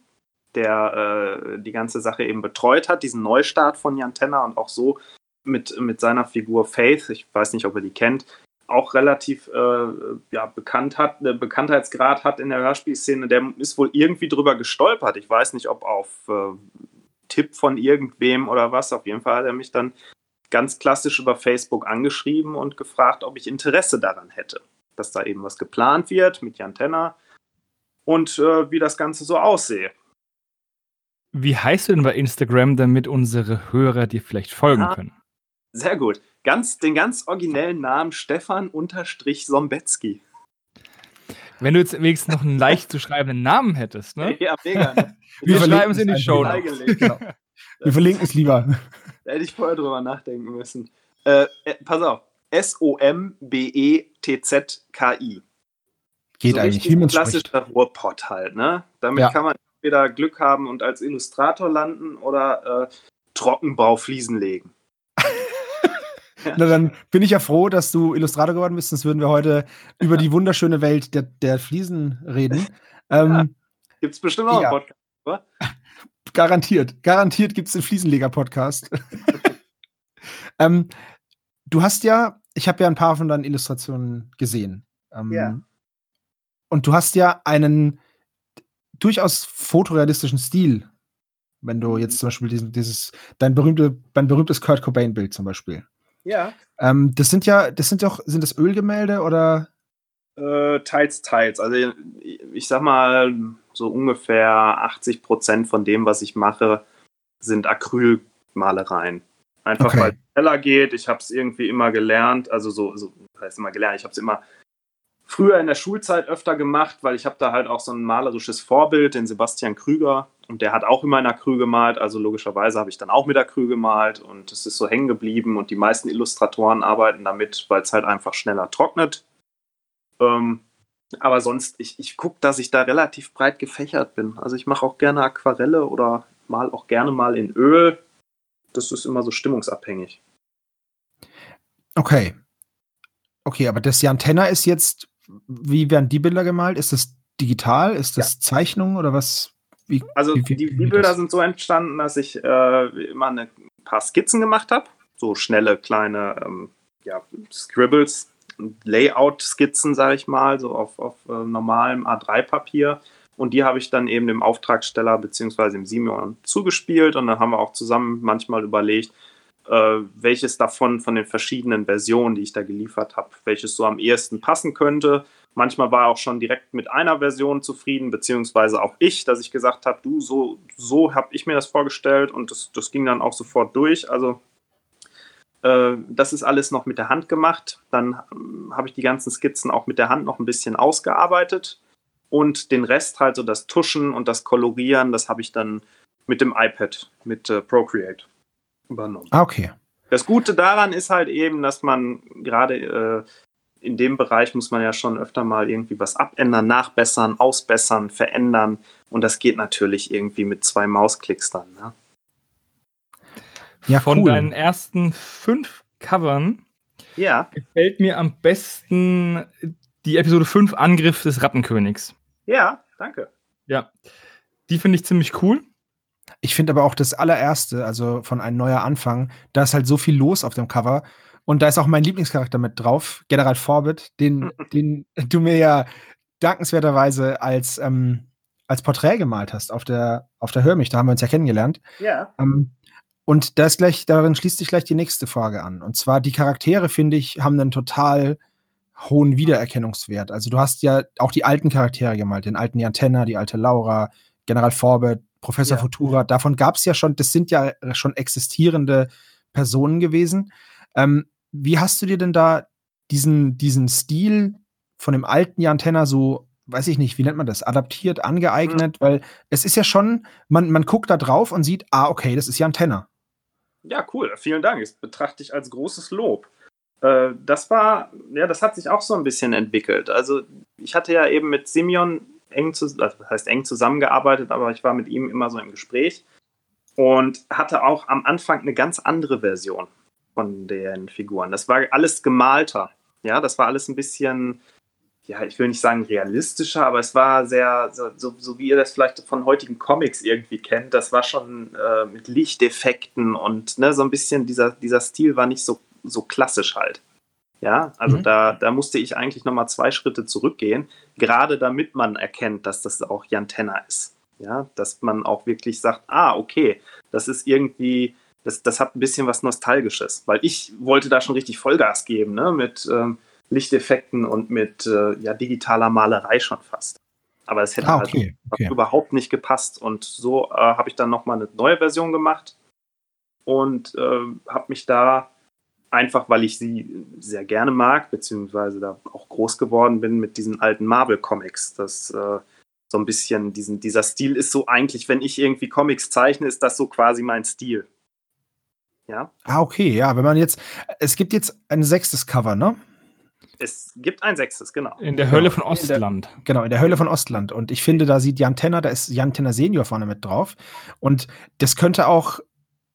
der 0.55 1.53
äh, 1.55 1.59
die 1.59 1.71
ganze 1.71 2.01
Sache 2.01 2.23
eben 2.23 2.41
betreut 2.41 2.89
hat, 2.89 3.03
diesen 3.03 3.23
Neustart 3.23 3.77
von 3.77 3.97
Jan 3.97 4.13
Tenner 4.13 4.43
und 4.43 4.57
auch 4.57 4.69
so 4.69 4.99
mit, 5.43 5.79
mit 5.79 5.99
seiner 5.99 6.25
Figur 6.25 6.65
Faith, 6.65 7.09
ich 7.09 7.25
weiß 7.33 7.53
nicht, 7.53 7.65
ob 7.65 7.75
ihr 7.75 7.81
die 7.81 7.91
kennt, 7.91 8.25
auch 8.67 8.93
relativ 8.93 9.47
äh, 9.47 9.87
ja, 10.31 10.45
bekannt 10.47 10.97
hat, 10.97 11.21
äh, 11.21 11.33
Bekanntheitsgrad 11.33 12.23
hat 12.23 12.39
in 12.39 12.49
der 12.49 12.59
Hörspielszene, 12.59 13.27
der 13.27 13.53
ist 13.57 13.77
wohl 13.77 13.89
irgendwie 13.93 14.27
drüber 14.27 14.55
gestolpert. 14.55 15.17
Ich 15.17 15.29
weiß 15.29 15.53
nicht, 15.53 15.67
ob 15.67 15.83
auf 15.83 16.09
äh, 16.27 16.57
Tipp 17.27 17.55
von 17.55 17.77
irgendwem 17.77 18.47
oder 18.49 18.71
was. 18.71 18.93
Auf 18.93 19.05
jeden 19.05 19.21
Fall 19.21 19.37
hat 19.37 19.45
er 19.45 19.53
mich 19.53 19.71
dann 19.71 19.93
ganz 20.49 20.79
klassisch 20.79 21.19
über 21.19 21.35
Facebook 21.35 21.87
angeschrieben 21.87 22.55
und 22.55 22.77
gefragt, 22.77 23.23
ob 23.23 23.37
ich 23.37 23.47
Interesse 23.47 23.99
daran 23.99 24.29
hätte, 24.29 24.61
dass 24.95 25.11
da 25.11 25.23
eben 25.23 25.43
was 25.43 25.57
geplant 25.57 26.09
wird 26.09 26.41
mit 26.41 26.57
Jan 26.57 26.75
Tenner 26.75 27.15
und 28.05 28.37
äh, 28.39 28.69
wie 28.71 28.79
das 28.79 28.97
Ganze 28.97 29.25
so 29.25 29.37
aussehe. 29.37 29.91
Wie 31.33 31.57
heißt 31.57 31.89
du 31.89 31.93
denn 31.93 32.03
bei 32.03 32.15
Instagram, 32.15 32.77
damit 32.77 33.07
unsere 33.07 33.73
Hörer 33.73 34.07
dir 34.07 34.21
vielleicht 34.21 34.53
folgen 34.53 34.83
Ah. 34.83 34.95
können? 34.95 35.11
Sehr 35.75 35.97
gut. 35.97 36.21
Ganz, 36.43 36.77
den 36.77 36.95
ganz 36.95 37.27
originellen 37.27 37.81
Namen 37.81 38.11
Stefan 38.13 38.69
unterstrich 38.69 39.45
Sombetzky. 39.45 40.21
Wenn 41.59 41.73
du 41.73 41.79
jetzt 41.79 41.93
wenigstens 41.93 42.33
noch 42.33 42.41
einen 42.43 42.57
leicht 42.59 42.91
zu 42.91 42.99
schreibenden 42.99 43.41
Namen 43.41 43.75
hättest, 43.75 44.15
ne? 44.17 44.37
Ja, 44.39 44.55
mega. 44.63 44.93
Ne? 44.93 45.17
Wir 45.41 45.57
verlinken 45.57 45.77
schreiben 45.79 45.91
es 45.91 45.97
in 45.97 46.07
die 46.07 46.21
Show. 46.21 46.43
Beigelegt. 46.43 46.99
Genau. 46.99 47.17
Wir 47.79 47.91
verlinken 47.93 48.23
es 48.23 48.33
lieber. 48.33 48.67
Da 49.25 49.31
hätte 49.33 49.43
ich 49.43 49.53
vorher 49.53 49.75
drüber 49.75 49.99
nachdenken 50.01 50.55
müssen. 50.55 50.89
Äh, 51.25 51.47
äh, 51.65 51.75
pass 51.83 52.01
auf. 52.01 52.21
E 52.51 52.57
S-O-M-B-E-T-Z-K-I. 52.57 55.41
Geht 56.39 56.55
so 56.55 56.61
eigentlich, 56.61 56.89
wie 56.89 56.95
man 56.95 57.09
klassischer. 57.09 57.59
Ruhrpott 57.67 58.29
halt, 58.29 58.55
ne? 58.55 58.83
Damit 59.01 59.19
Ja. 59.19 59.31
kann 59.31 59.43
man 59.43 59.55
entweder 59.77 60.09
Glück 60.09 60.39
haben 60.39 60.67
und 60.67 60.83
als 60.83 61.01
Illustrator 61.01 61.69
landen 61.69 62.15
oder 62.17 62.87
äh, 62.89 62.93
Trockenbaufliesen 63.33 64.39
legen. 64.39 64.73
Na, 66.57 66.65
dann 66.65 66.91
bin 67.11 67.21
ich 67.21 67.31
ja 67.31 67.39
froh, 67.39 67.69
dass 67.69 67.91
du 67.91 68.13
Illustrator 68.15 68.53
geworden 68.53 68.75
bist, 68.75 68.89
sonst 68.89 69.05
würden 69.05 69.19
wir 69.19 69.29
heute 69.29 69.65
über 69.99 70.17
die 70.17 70.31
wunderschöne 70.31 70.81
Welt 70.81 71.13
der, 71.13 71.23
der 71.23 71.59
Fliesen 71.59 72.19
reden. 72.25 72.67
Ähm, 73.09 73.55
Gibt 74.01 74.15
es 74.15 74.19
bestimmt 74.21 74.49
auch 74.49 74.61
Ja. 74.61 74.69
einen 74.71 74.81
Podcast. 74.81 74.99
Garantiert. 76.33 77.01
Garantiert 77.03 77.53
gibt 77.55 77.67
es 77.67 77.73
den 77.73 77.81
Fliesenleger-Podcast. 77.81 78.89
ähm, 80.59 80.89
du 81.65 81.81
hast 81.81 82.03
ja, 82.03 82.41
ich 82.53 82.67
habe 82.67 82.83
ja 82.83 82.87
ein 82.89 82.95
paar 82.95 83.15
von 83.15 83.27
deinen 83.27 83.43
Illustrationen 83.43 84.31
gesehen. 84.37 84.85
Ähm, 85.13 85.31
Ja. 85.31 85.59
Und 86.69 86.87
du 86.87 86.93
hast 86.93 87.15
ja 87.15 87.41
einen 87.45 87.99
durchaus 88.99 89.45
fotorealistischen 89.45 90.37
Stil. 90.39 90.89
Wenn 91.61 91.79
du 91.79 91.97
jetzt 91.97 92.17
zum 92.19 92.27
Beispiel 92.27 92.49
diesen, 92.49 92.71
dieses, 92.71 93.11
dein, 93.37 93.55
berühmte, 93.55 93.97
dein 94.13 94.27
berühmtes 94.27 94.61
Kurt 94.61 94.81
Cobain-Bild 94.81 95.33
zum 95.33 95.45
Beispiel. 95.45 95.85
Ja. 96.25 96.53
Ähm, 96.79 97.13
das 97.15 97.29
sind 97.29 97.45
ja, 97.45 97.71
das 97.71 97.87
sind 97.87 98.03
doch, 98.03 98.19
sind 98.25 98.41
das 98.41 98.57
Ölgemälde 98.57 99.21
oder? 99.21 99.69
Äh, 100.37 100.81
teils, 100.81 101.21
teils. 101.21 101.61
Also 101.61 101.93
ich 102.19 102.67
sag 102.67 102.81
mal, 102.81 103.33
so 103.71 103.87
ungefähr 103.87 104.49
80 104.49 105.21
Prozent 105.21 105.67
von 105.67 105.85
dem, 105.85 106.05
was 106.05 106.21
ich 106.21 106.35
mache, 106.35 106.83
sind 107.39 107.67
Acrylmalereien. 107.67 109.21
Einfach 109.63 109.85
Okay. 109.87 109.99
weil 109.99 110.09
es 110.11 110.17
schneller 110.33 110.57
geht. 110.57 110.93
Ich 110.93 111.07
habe 111.07 111.19
es 111.19 111.31
irgendwie 111.31 111.69
immer 111.69 111.91
gelernt. 111.91 112.51
Also 112.51 112.69
so, 112.69 112.97
so 112.97 113.13
heißt 113.39 113.59
immer 113.59 113.71
gelernt. 113.71 113.99
Ich 113.99 114.03
habe 114.03 114.11
es 114.11 114.17
immer 114.17 114.41
früher 115.25 115.59
in 115.59 115.67
der 115.67 115.75
Schulzeit 115.75 116.27
öfter 116.27 116.55
gemacht, 116.55 116.97
weil 117.01 117.15
ich 117.15 117.25
habe 117.25 117.35
da 117.39 117.51
halt 117.51 117.67
auch 117.67 117.79
so 117.79 117.91
ein 117.91 118.03
malerisches 118.03 118.59
Vorbild, 118.61 119.15
den 119.15 119.27
Sebastian 119.27 119.75
Krüger. 119.75 120.27
Und 120.47 120.61
der 120.61 120.71
hat 120.71 120.83
auch 120.83 121.03
immer 121.03 121.19
in 121.19 121.25
Acryl 121.25 121.57
gemalt. 121.57 121.97
Also 121.97 122.19
logischerweise 122.19 122.79
habe 122.79 122.89
ich 122.89 122.97
dann 122.97 123.09
auch 123.09 123.25
mit 123.25 123.37
Acryl 123.37 123.67
gemalt. 123.67 124.19
Und 124.19 124.51
es 124.51 124.65
ist 124.65 124.77
so 124.77 124.87
hängen 124.87 125.07
geblieben. 125.07 125.57
Und 125.57 125.69
die 125.69 125.75
meisten 125.75 126.09
Illustratoren 126.09 126.83
arbeiten 126.83 127.23
damit, 127.23 127.65
weil 127.69 127.81
es 127.81 127.93
halt 127.93 128.05
einfach 128.05 128.33
schneller 128.33 128.69
trocknet. 128.71 129.25
Ähm, 130.19 130.61
aber 131.19 131.41
sonst, 131.41 131.75
ich, 131.79 131.99
ich 131.99 132.17
gucke, 132.17 132.37
dass 132.39 132.59
ich 132.59 132.71
da 132.71 132.81
relativ 132.81 133.33
breit 133.33 133.59
gefächert 133.59 134.15
bin. 134.15 134.37
Also 134.37 134.55
ich 134.55 134.67
mache 134.67 134.85
auch 134.85 134.97
gerne 134.97 135.23
Aquarelle 135.23 135.85
oder 135.85 136.25
mal 136.47 136.71
auch 136.71 136.87
gerne 136.87 137.11
mal 137.11 137.37
in 137.37 137.51
Öl. 137.51 137.97
Das 138.73 138.91
ist 138.91 139.05
immer 139.05 139.23
so 139.23 139.31
stimmungsabhängig. 139.31 140.21
Okay. 141.95 142.35
Okay, 143.43 143.67
aber 143.67 143.79
das 143.79 144.01
Jan 144.01 144.17
Tenner 144.17 144.49
ist 144.49 144.65
jetzt, 144.65 145.07
wie 145.47 145.89
werden 145.89 146.09
die 146.09 146.19
Bilder 146.19 146.43
gemalt? 146.43 146.77
Ist 146.77 146.93
das 146.93 147.15
digital? 147.39 147.95
Ist 147.95 148.17
das 148.17 148.39
Zeichnung 148.39 148.97
oder 148.97 149.13
was? 149.13 149.54
Wie, 149.87 150.03
Also 150.15 150.35
wie- 150.35 150.41
die, 150.41 150.71
wie 150.71 150.85
die 150.85 150.85
Bilder 150.89 151.13
sind 151.13 151.29
so 151.31 151.39
entstanden, 151.41 151.97
dass 151.97 152.17
ich 152.17 152.43
äh, 152.43 152.85
immer 153.11 153.27
ein 153.27 153.49
paar 153.83 154.01
Skizzen 154.01 154.41
gemacht 154.41 154.71
habe. 154.71 154.85
So 155.17 155.35
schnelle, 155.35 155.77
kleine 155.77 156.35
ähm, 156.45 156.69
ja, 157.03 157.21
Scribbles, 157.51 158.31
Layout-Skizzen, 158.83 159.95
sage 159.95 160.15
ich 160.15 160.27
mal, 160.27 160.59
so 160.59 160.73
auf, 160.73 160.97
auf 160.99 161.15
äh, 161.29 161.31
normalem 161.43 162.07
A3-Papier. 162.07 163.01
Und 163.37 163.53
die 163.53 163.63
habe 163.63 163.77
ich 163.79 163.89
dann 163.89 164.07
eben 164.07 164.27
dem 164.27 164.41
Auftragsteller 164.41 165.17
bzw. 165.17 165.69
dem 165.71 165.85
Simeon 165.85 166.37
zugespielt. 166.43 167.15
Und 167.15 167.27
dann 167.27 167.39
haben 167.39 167.51
wir 167.51 167.59
auch 167.59 167.73
zusammen 167.73 168.19
manchmal 168.21 168.63
überlegt, 168.63 169.11
äh, 169.67 169.99
welches 170.15 170.57
davon 170.57 170.99
von 171.01 171.15
den 171.15 171.25
verschiedenen 171.25 171.85
Versionen, 171.85 172.35
die 172.35 172.41
ich 172.43 172.53
da 172.53 172.63
geliefert 172.63 173.17
habe, 173.17 173.29
welches 173.43 173.75
so 173.75 173.85
am 173.85 173.99
ehesten 173.99 174.39
passen 174.39 174.73
könnte. 174.73 175.25
Manchmal 175.55 175.89
war 175.91 176.03
er 176.03 176.07
auch 176.09 176.17
schon 176.17 176.41
direkt 176.41 176.73
mit 176.73 176.91
einer 176.91 177.19
Version 177.19 177.61
zufrieden, 177.61 178.11
beziehungsweise 178.11 178.81
auch 178.81 178.95
ich, 178.99 179.23
dass 179.23 179.39
ich 179.39 179.51
gesagt 179.51 179.85
habe, 179.85 179.99
du, 180.03 180.19
so, 180.19 180.59
so 180.75 181.15
habe 181.15 181.29
ich 181.31 181.47
mir 181.47 181.53
das 181.53 181.65
vorgestellt 181.65 182.31
und 182.31 182.51
das, 182.51 182.71
das 182.73 182.91
ging 182.91 183.05
dann 183.05 183.21
auch 183.21 183.31
sofort 183.31 183.73
durch. 183.73 184.09
Also 184.11 184.41
äh, 185.61 185.95
das 186.09 186.33
ist 186.33 186.43
alles 186.43 186.71
noch 186.71 186.85
mit 186.85 186.97
der 186.97 187.07
Hand 187.07 187.29
gemacht. 187.29 187.79
Dann 187.89 188.19
ähm, 188.33 188.73
habe 188.75 188.89
ich 188.89 188.93
die 188.93 189.01
ganzen 189.01 189.31
Skizzen 189.31 189.71
auch 189.71 189.87
mit 189.87 189.97
der 189.97 190.09
Hand 190.09 190.25
noch 190.25 190.39
ein 190.39 190.45
bisschen 190.45 190.75
ausgearbeitet 190.75 191.79
und 192.29 192.71
den 192.71 192.83
Rest 192.83 193.21
halt 193.21 193.37
so 193.37 193.43
das 193.43 193.65
Tuschen 193.65 194.13
und 194.13 194.27
das 194.27 194.43
Kolorieren, 194.43 195.13
das 195.13 195.29
habe 195.29 195.39
ich 195.39 195.53
dann 195.53 195.81
mit 196.27 196.41
dem 196.41 196.53
iPad, 196.57 197.09
mit 197.23 197.49
äh, 197.49 197.61
Procreate 197.61 198.25
übernommen. 198.89 199.27
Ah, 199.31 199.41
okay. 199.41 199.71
Das 200.09 200.25
Gute 200.25 200.53
daran 200.53 200.93
ist 200.93 201.09
halt 201.09 201.29
eben, 201.29 201.61
dass 201.61 201.81
man 201.81 202.21
gerade 202.43 202.75
äh, 202.75 203.23
in 203.85 203.97
dem 203.97 204.17
Bereich 204.17 204.55
muss 204.55 204.71
man 204.71 204.81
ja 204.81 204.93
schon 204.93 205.17
öfter 205.17 205.43
mal 205.43 205.69
irgendwie 205.69 205.99
was 205.99 206.15
abändern, 206.15 206.67
nachbessern, 206.67 207.39
ausbessern, 207.39 208.09
verändern. 208.09 208.77
Und 209.09 209.21
das 209.21 209.39
geht 209.39 209.57
natürlich 209.57 210.11
irgendwie 210.11 210.45
mit 210.45 210.63
zwei 210.63 210.87
Mausklicks 210.87 211.49
dann. 211.49 211.73
Ne? 211.73 211.93
Ja, 213.87 213.99
Von 213.99 214.19
cool. 214.19 214.31
deinen 214.31 214.51
ersten 214.51 215.13
fünf 215.13 215.83
Covern 215.99 216.65
ja. 217.15 217.49
gefällt 217.53 217.99
mir 217.99 218.17
am 218.17 218.33
besten 218.41 219.45
die 220.05 220.17
Episode 220.17 220.45
5 220.45 220.73
Angriff 220.73 221.23
des 221.23 221.41
Rattenkönigs. 221.41 222.15
Ja, 222.45 222.83
danke. 222.97 223.29
Ja, 223.67 223.91
die 224.69 224.79
finde 224.79 224.97
ich 224.97 225.05
ziemlich 225.05 225.41
cool. 225.41 225.61
Ich 226.41 226.55
finde 226.55 226.71
aber 226.71 226.83
auch 226.83 226.95
das 226.95 227.13
allererste, 227.13 227.85
also 227.85 228.21
von 228.23 228.41
ein 228.41 228.57
neuer 228.57 228.81
Anfang, 228.81 229.31
da 229.53 229.63
ist 229.63 229.73
halt 229.73 229.87
so 229.87 229.97
viel 229.97 230.15
los 230.15 230.43
auf 230.43 230.53
dem 230.53 230.67
Cover. 230.67 231.03
Und 231.45 231.61
da 231.61 231.67
ist 231.67 231.77
auch 231.77 231.87
mein 231.87 232.03
Lieblingscharakter 232.03 232.57
mit 232.57 232.79
drauf, 232.79 233.23
General 233.27 233.55
Forbit, 233.55 234.19
den, 234.19 234.51
den 234.73 235.05
du 235.15 235.39
mir 235.39 235.57
ja 235.57 235.85
dankenswerterweise 236.39 237.41
als, 237.41 237.77
ähm, 237.77 238.27
als 238.67 238.81
Porträt 238.81 239.17
gemalt 239.17 239.53
hast 239.53 239.71
auf 239.71 239.83
der, 239.83 240.27
auf 240.39 240.51
der 240.51 240.63
Hörmich. 240.63 240.89
Da 240.89 240.97
haben 240.97 241.05
wir 241.05 241.11
uns 241.11 241.21
ja 241.21 241.27
kennengelernt. 241.27 241.81
Ja. 241.99 242.33
Ähm, 242.39 242.71
und 243.25 243.57
das 243.57 243.77
gleich, 243.77 244.05
darin 244.05 244.35
schließt 244.35 244.57
sich 244.57 244.67
gleich 244.67 244.83
die 244.83 244.95
nächste 244.95 245.27
Frage 245.27 245.63
an. 245.63 245.81
Und 245.81 245.95
zwar, 245.95 246.21
die 246.21 246.31
Charaktere, 246.31 246.89
finde 246.89 247.17
ich, 247.17 247.37
haben 247.39 247.59
einen 247.59 247.71
total 247.71 248.37
hohen 248.97 249.37
Wiedererkennungswert. 249.37 250.31
Also 250.31 250.49
du 250.49 250.59
hast 250.59 250.81
ja 250.83 251.03
auch 251.19 251.31
die 251.31 251.43
alten 251.43 251.69
Charaktere 251.69 252.17
gemalt, 252.17 252.45
den 252.45 252.55
alten 252.55 252.79
Jantenna, 252.79 253.25
die 253.25 253.37
alte 253.37 253.57
Laura, 253.57 254.09
General 254.45 254.71
Forbet, 254.71 255.21
Professor 255.41 255.77
ja. 255.77 255.81
Futura. 255.81 256.23
Davon 256.23 256.55
gab 256.55 256.75
es 256.75 256.85
ja 256.85 256.93
schon, 256.93 257.15
das 257.15 257.31
sind 257.31 257.51
ja 257.51 257.73
schon 257.91 258.15
existierende 258.15 259.09
Personen 259.53 259.99
gewesen. 259.99 260.51
Ähm, 260.95 261.25
wie 261.63 261.79
hast 261.79 262.01
du 262.01 262.05
dir 262.05 262.17
denn 262.17 262.33
da 262.33 262.67
diesen, 263.11 263.57
diesen 263.57 263.87
Stil 263.87 264.55
von 264.97 265.11
dem 265.13 265.25
alten 265.25 265.61
Jantenna 265.61 266.05
so 266.05 266.47
weiß 266.67 266.87
ich 266.87 266.97
nicht, 266.97 267.17
wie 267.17 267.23
nennt 267.23 267.37
man 267.37 267.45
das, 267.45 267.63
adaptiert, 267.63 268.23
angeeignet, 268.23 268.99
mhm. 268.99 269.05
weil 269.05 269.21
es 269.49 269.65
ist 269.65 269.75
ja 269.75 269.83
schon, 269.83 270.25
man, 270.47 270.71
man 270.71 270.83
guckt 270.83 271.09
da 271.09 271.17
drauf 271.17 271.51
und 271.51 271.63
sieht, 271.63 271.85
ah, 271.91 272.09
okay, 272.09 272.35
das 272.35 272.47
ist 272.47 272.59
ja 272.59 272.65
ein 272.65 272.73
Tenor. 272.73 273.07
Ja, 273.83 274.05
cool, 274.13 274.33
vielen 274.35 274.61
Dank. 274.61 274.81
Das 274.81 274.93
betrachte 274.93 275.43
ich 275.43 275.53
als 275.53 275.69
großes 275.69 276.09
Lob. 276.11 276.47
Äh, 277.01 277.33
das 277.45 277.69
war, 277.69 278.11
ja, 278.33 278.47
das 278.47 278.61
hat 278.61 278.75
sich 278.75 278.89
auch 278.89 279.01
so 279.01 279.13
ein 279.13 279.23
bisschen 279.23 279.53
entwickelt. 279.53 280.09
Also, 280.09 280.41
ich 280.77 280.95
hatte 280.95 281.13
ja 281.13 281.27
eben 281.27 281.49
mit 281.49 281.67
Simeon 281.67 282.21
eng, 282.49 282.73
zu, 282.73 282.85
also 282.85 283.17
das 283.19 283.29
heißt 283.29 283.47
eng 283.47 283.63
zusammengearbeitet, 283.63 284.49
aber 284.49 284.71
ich 284.71 284.83
war 284.83 284.93
mit 284.93 285.07
ihm 285.07 285.29
immer 285.29 285.49
so 285.49 285.59
im 285.59 285.71
Gespräch 285.71 286.25
und 286.95 287.45
hatte 287.51 287.83
auch 287.83 288.07
am 288.07 288.25
Anfang 288.25 288.61
eine 288.61 288.73
ganz 288.73 288.99
andere 288.99 289.41
Version 289.41 289.87
von 290.35 290.67
den 290.67 291.09
Figuren. 291.09 291.49
Das 291.49 291.67
war 291.67 291.81
alles 291.89 292.21
gemalter. 292.21 292.91
Ja, 293.23 293.41
das 293.41 293.57
war 293.57 293.65
alles 293.65 293.87
ein 293.87 293.95
bisschen 293.95 294.61
ja, 295.27 295.43
ich 295.43 295.57
will 295.57 295.69
nicht 295.69 295.81
sagen 295.81 296.05
realistischer, 296.05 296.85
aber 296.85 296.99
es 296.99 297.15
war 297.15 297.47
sehr, 297.47 297.89
so, 297.93 298.11
so, 298.15 298.35
so, 298.37 298.59
wie 298.59 298.67
ihr 298.67 298.75
das 298.75 298.93
vielleicht 298.93 299.21
von 299.21 299.45
heutigen 299.45 299.79
Comics 299.79 300.21
irgendwie 300.21 300.59
kennt, 300.59 300.93
das 300.93 301.11
war 301.11 301.23
schon 301.23 301.73
äh, 301.75 302.05
mit 302.05 302.27
Lichteffekten 302.27 303.35
und 303.35 303.77
ne, 303.79 303.93
so 303.93 304.03
ein 304.03 304.11
bisschen 304.11 304.45
dieser, 304.45 304.71
dieser 304.71 305.01
Stil 305.01 305.35
war 305.35 305.47
nicht 305.47 305.65
so, 305.65 305.79
so 306.03 306.21
klassisch 306.21 306.75
halt. 306.75 307.01
Ja, 307.61 307.93
also 307.97 308.17
mhm. 308.17 308.23
da, 308.23 308.53
da 308.53 308.69
musste 308.69 308.99
ich 308.99 309.17
eigentlich 309.17 309.45
nochmal 309.45 309.67
zwei 309.67 309.89
Schritte 309.89 310.25
zurückgehen, 310.25 310.89
gerade 311.17 311.57
damit 311.57 311.95
man 311.95 312.15
erkennt, 312.15 312.67
dass 312.67 312.81
das 312.81 313.01
auch 313.01 313.25
Jan 313.25 313.47
Tenner 313.47 313.83
ist. 313.87 314.15
Ja, 314.37 314.69
dass 314.75 315.01
man 315.01 315.25
auch 315.25 315.45
wirklich 315.45 315.79
sagt, 315.79 316.03
ah, 316.07 316.35
okay, 316.35 316.81
das 317.09 317.29
ist 317.29 317.47
irgendwie, 317.47 318.15
das, 318.45 318.63
das 318.63 318.79
hat 318.79 318.95
ein 318.95 318.99
bisschen 318.99 319.27
was 319.27 319.43
Nostalgisches, 319.43 320.23
weil 320.25 320.39
ich 320.41 320.71
wollte 320.79 321.09
da 321.09 321.19
schon 321.19 321.35
richtig 321.35 321.59
Vollgas 321.59 322.05
geben, 322.05 322.33
ne, 322.33 322.53
mit, 322.53 322.87
ähm, 322.89 323.17
Lichteffekten 323.49 324.25
und 324.25 324.49
mit 324.49 324.85
äh, 324.85 325.17
ja, 325.19 325.33
digitaler 325.33 325.89
Malerei 325.89 326.39
schon 326.39 326.61
fast. 326.61 326.99
Aber 327.45 327.61
es 327.61 327.77
hätte 327.77 327.87
ah, 327.89 327.97
okay, 327.97 328.35
halt 328.51 328.51
okay. 328.51 328.67
überhaupt 328.71 329.13
nicht 329.13 329.29
gepasst. 329.29 329.79
Und 329.81 330.03
so 330.03 330.49
äh, 330.51 330.55
habe 330.55 330.89
ich 330.89 330.95
dann 330.95 331.11
nochmal 331.11 331.37
eine 331.37 331.47
neue 331.55 331.77
Version 331.77 332.11
gemacht 332.11 332.55
und 333.43 333.93
äh, 333.95 334.19
habe 334.49 334.65
mich 334.67 334.87
da 334.87 335.29
einfach, 335.91 336.27
weil 336.27 336.43
ich 336.43 336.57
sie 336.57 337.05
sehr 337.19 337.45
gerne 337.45 337.71
mag, 337.71 338.09
beziehungsweise 338.09 338.79
da 338.79 338.99
auch 339.13 339.29
groß 339.29 339.57
geworden 339.59 340.01
bin 340.01 340.19
mit 340.19 340.37
diesen 340.37 340.59
alten 340.59 340.85
Marvel-Comics. 340.85 341.75
Das 341.75 342.09
äh, 342.09 342.39
so 342.91 342.97
ein 342.97 343.05
bisschen, 343.05 343.53
diesen, 343.53 343.79
dieser 343.79 344.01
Stil 344.01 344.35
ist 344.35 344.51
so 344.51 344.65
eigentlich, 344.65 345.07
wenn 345.07 345.21
ich 345.21 345.37
irgendwie 345.37 345.69
Comics 345.69 346.09
zeichne, 346.09 346.47
ist 346.47 346.63
das 346.63 346.77
so 346.77 346.87
quasi 346.87 347.21
mein 347.21 347.45
Stil. 347.45 347.87
Ja. 349.07 349.31
Ah, 349.43 349.61
okay, 349.61 349.89
ja, 349.89 350.15
wenn 350.15 350.23
man 350.23 350.37
jetzt, 350.37 350.59
es 350.99 351.15
gibt 351.15 351.33
jetzt 351.33 351.59
ein 351.69 351.83
sechstes 351.83 352.25
Cover, 352.25 352.55
ne? 352.55 352.75
Es 353.59 353.93
gibt 353.95 354.23
ein 354.23 354.35
sechstes, 354.35 354.73
genau. 354.73 354.97
In 354.99 355.15
der 355.15 355.31
Hölle 355.31 355.51
von 355.51 355.63
Ostland. 355.63 356.25
In 356.25 356.33
der, 356.33 356.43
genau, 356.43 356.63
in 356.63 356.69
der 356.69 356.79
Hölle 356.79 356.97
von 356.97 357.07
Ostland. 357.07 357.51
Und 357.51 357.71
ich 357.71 357.83
finde, 357.83 358.05
da 358.05 358.19
sieht 358.19 358.39
Jan 358.39 358.55
Tenner, 358.55 358.81
da 358.81 358.89
ist 358.89 359.09
Jan 359.09 359.33
Tenner 359.33 359.53
Senior 359.53 359.85
vorne 359.85 360.05
mit 360.05 360.25
drauf. 360.25 360.55
Und 360.99 361.27
das 361.59 361.75
könnte 361.75 362.07
auch, 362.07 362.39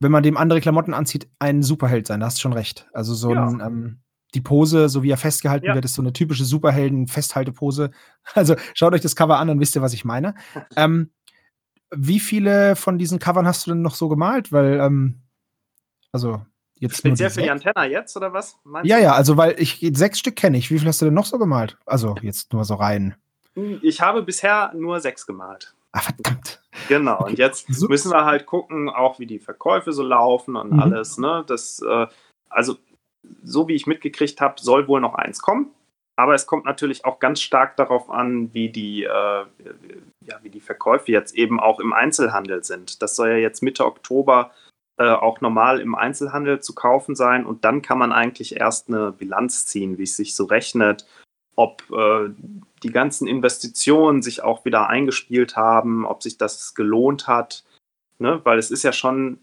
wenn 0.01 0.13
man 0.13 0.23
dem 0.23 0.37
andere 0.37 0.61
Klamotten 0.61 0.95
anzieht, 0.95 1.29
ein 1.39 1.63
Superheld 1.63 2.07
sein. 2.07 2.21
Da 2.21 2.27
hast 2.27 2.39
du 2.39 2.43
schon 2.43 2.53
recht. 2.53 2.89
Also 2.93 3.15
so 3.15 3.33
ja. 3.33 3.47
ein, 3.47 3.61
ähm, 3.61 4.01
die 4.35 4.41
Pose, 4.41 4.89
so 4.89 5.03
wie 5.03 5.11
er 5.11 5.17
festgehalten 5.17 5.67
ja. 5.67 5.75
wird, 5.75 5.85
ist 5.85 5.95
so 5.95 6.03
eine 6.03 6.13
typische 6.13 6.45
Superhelden-Festhaltepose. 6.45 7.91
Also 8.35 8.55
schaut 8.75 8.93
euch 8.93 9.01
das 9.01 9.17
Cover 9.17 9.39
an, 9.39 9.49
dann 9.49 9.61
wisst 9.61 9.75
ihr, 9.75 9.83
was 9.83 9.95
ich 9.95 10.05
meine. 10.05 10.35
ähm, 10.77 11.11
wie 11.93 12.21
viele 12.21 12.77
von 12.77 12.99
diesen 12.99 13.19
Covern 13.19 13.47
hast 13.47 13.67
du 13.67 13.73
denn 13.73 13.83
noch 13.83 13.95
so 13.95 14.09
gemalt? 14.09 14.53
Weil, 14.53 14.79
ähm, 14.79 15.23
also 16.13 16.41
Jetzt 16.81 16.97
Speziell 16.97 17.29
für 17.29 17.43
die 17.43 17.51
Antenne 17.51 17.91
jetzt, 17.91 18.17
oder 18.17 18.33
was? 18.33 18.59
ja, 18.85 18.99
ja, 18.99 19.13
also 19.13 19.37
weil 19.37 19.55
ich 19.59 19.87
sechs 19.93 20.19
Stück 20.19 20.35
kenne 20.35 20.57
ich. 20.57 20.71
Wie 20.71 20.79
viel 20.79 20.89
hast 20.89 21.03
du 21.03 21.05
denn 21.05 21.15
noch 21.15 21.27
so 21.27 21.39
gemalt? 21.39 21.77
Also 21.85 22.15
jetzt 22.23 22.55
nur 22.55 22.65
so 22.65 22.75
rein. 22.75 23.17
Ich 23.83 24.01
habe 24.01 24.23
bisher 24.23 24.73
nur 24.75 24.99
sechs 25.01 25.27
gemalt. 25.27 25.75
Ah, 25.93 26.01
verdammt. 26.01 26.63
Genau, 26.89 27.21
okay. 27.21 27.31
und 27.31 27.39
jetzt 27.39 27.69
müssen 27.89 28.11
wir 28.11 28.25
halt 28.25 28.47
gucken, 28.47 28.89
auch 28.89 29.19
wie 29.19 29.27
die 29.27 29.41
Verkäufe 29.41 29.93
so 29.93 30.03
laufen 30.03 30.57
und 30.57 30.73
mhm. 30.73 30.81
alles. 30.81 31.19
Ne? 31.19 31.45
Das, 31.47 31.83
äh, 31.83 32.07
also, 32.49 32.77
so 33.43 33.69
wie 33.69 33.75
ich 33.75 33.87
mitgekriegt 33.87 34.41
habe, 34.41 34.55
soll 34.59 34.89
wohl 34.89 35.03
noch 35.03 35.15
eins 35.15 35.43
kommen. 35.43 35.73
Aber 36.17 36.35
es 36.35 36.47
kommt 36.47 36.65
natürlich 36.65 37.05
auch 37.05 37.19
ganz 37.19 37.43
stark 37.43 37.77
darauf 37.77 38.09
an, 38.09 38.55
wie 38.55 38.71
die, 38.71 39.05
äh, 39.05 39.09
ja, 39.09 40.39
wie 40.43 40.51
die 40.51 40.61
Verkäufe 40.61 41.13
jetzt 41.13 41.35
eben 41.35 41.61
auch 41.61 41.79
im 41.81 41.93
Einzelhandel 41.93 42.65
sind. 42.65 43.03
Das 43.03 43.17
soll 43.17 43.31
ja 43.31 43.37
jetzt 43.37 43.63
Mitte 43.63 43.85
Oktober 43.85 44.51
auch 45.09 45.41
normal 45.41 45.81
im 45.81 45.95
Einzelhandel 45.95 46.61
zu 46.61 46.75
kaufen 46.75 47.15
sein 47.15 47.47
und 47.47 47.65
dann 47.65 47.83
kann 47.83 47.99
man 47.99 48.13
eigentlich 48.13 48.57
erst 48.57 48.89
eine 48.89 49.13
Bilanz 49.13 49.67
ziehen, 49.67 49.99
wie 49.99 50.05
es 50.05 50.17
sich 50.17 50.35
so 50.35 50.45
rechnet, 50.45 51.07
ob 51.57 51.83
äh, 51.91 52.31
die 52.83 52.91
ganzen 52.91 53.29
Investitionen 53.29 54.23
sich 54.23 54.43
auch 54.43 54.65
wieder 54.65 54.89
eingespielt 54.89 55.57
haben, 55.57 56.07
ob 56.07 56.23
sich 56.23 56.39
das 56.39 56.75
gelohnt 56.75 57.27
hat, 57.27 57.65
ne? 58.19 58.41
weil 58.45 58.59
es 58.59 58.71
ist 58.71 58.83
ja 58.83 58.93
schon, 58.93 59.39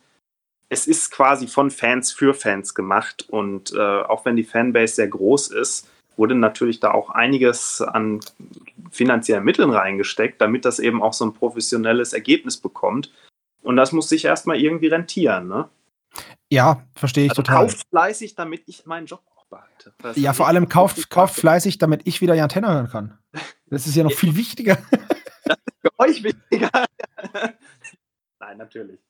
es 0.69 0.87
ist 0.87 1.11
quasi 1.11 1.47
von 1.47 1.71
Fans 1.71 2.11
für 2.11 2.33
Fans 2.33 2.75
gemacht 2.75 3.27
und 3.29 3.73
äh, 3.73 4.01
auch 4.01 4.25
wenn 4.25 4.35
die 4.35 4.43
Fanbase 4.43 4.95
sehr 4.95 5.07
groß 5.07 5.49
ist, 5.49 5.89
wurde 6.17 6.35
natürlich 6.35 6.79
da 6.79 6.91
auch 6.91 7.11
einiges 7.11 7.81
an 7.81 8.19
finanziellen 8.91 9.43
Mitteln 9.43 9.69
reingesteckt, 9.69 10.41
damit 10.41 10.65
das 10.65 10.79
eben 10.79 11.01
auch 11.01 11.13
so 11.13 11.25
ein 11.25 11.33
professionelles 11.33 12.13
Ergebnis 12.13 12.57
bekommt. 12.57 13.11
Und 13.67 13.75
das 13.75 13.91
muss 13.91 14.07
sich 14.07 14.23
erstmal 14.23 14.61
irgendwie 14.61 14.87
rentieren, 14.87 15.49
ne? 15.49 15.67
Ja, 16.49 16.85
verstehe 16.95 17.25
ich 17.25 17.31
also 17.31 17.41
total. 17.41 17.65
Kauft 17.65 17.85
fleißig, 17.89 18.33
damit 18.33 18.63
ich 18.65 18.85
meinen 18.85 19.07
Job 19.07 19.21
auch 19.35 19.45
behalte. 19.47 19.93
Das 19.97 20.15
ja, 20.15 20.31
vor 20.31 20.47
allem 20.47 20.69
kauft, 20.69 21.09
kauft 21.09 21.35
fleißig, 21.35 21.77
damit 21.77 22.03
ich 22.05 22.21
wieder 22.21 22.33
Jan 22.33 22.47
Tenner 22.47 22.73
hören 22.73 22.87
kann. 22.87 23.17
Das 23.65 23.85
ist 23.85 23.97
ja 23.97 24.05
noch 24.05 24.11
viel 24.13 24.37
wichtiger. 24.37 24.77
Das 25.43 25.57
ist 25.57 25.81
für 25.81 25.99
euch 25.99 26.23
wichtiger. 26.23 26.69
Nein, 28.39 28.57
natürlich. 28.57 29.01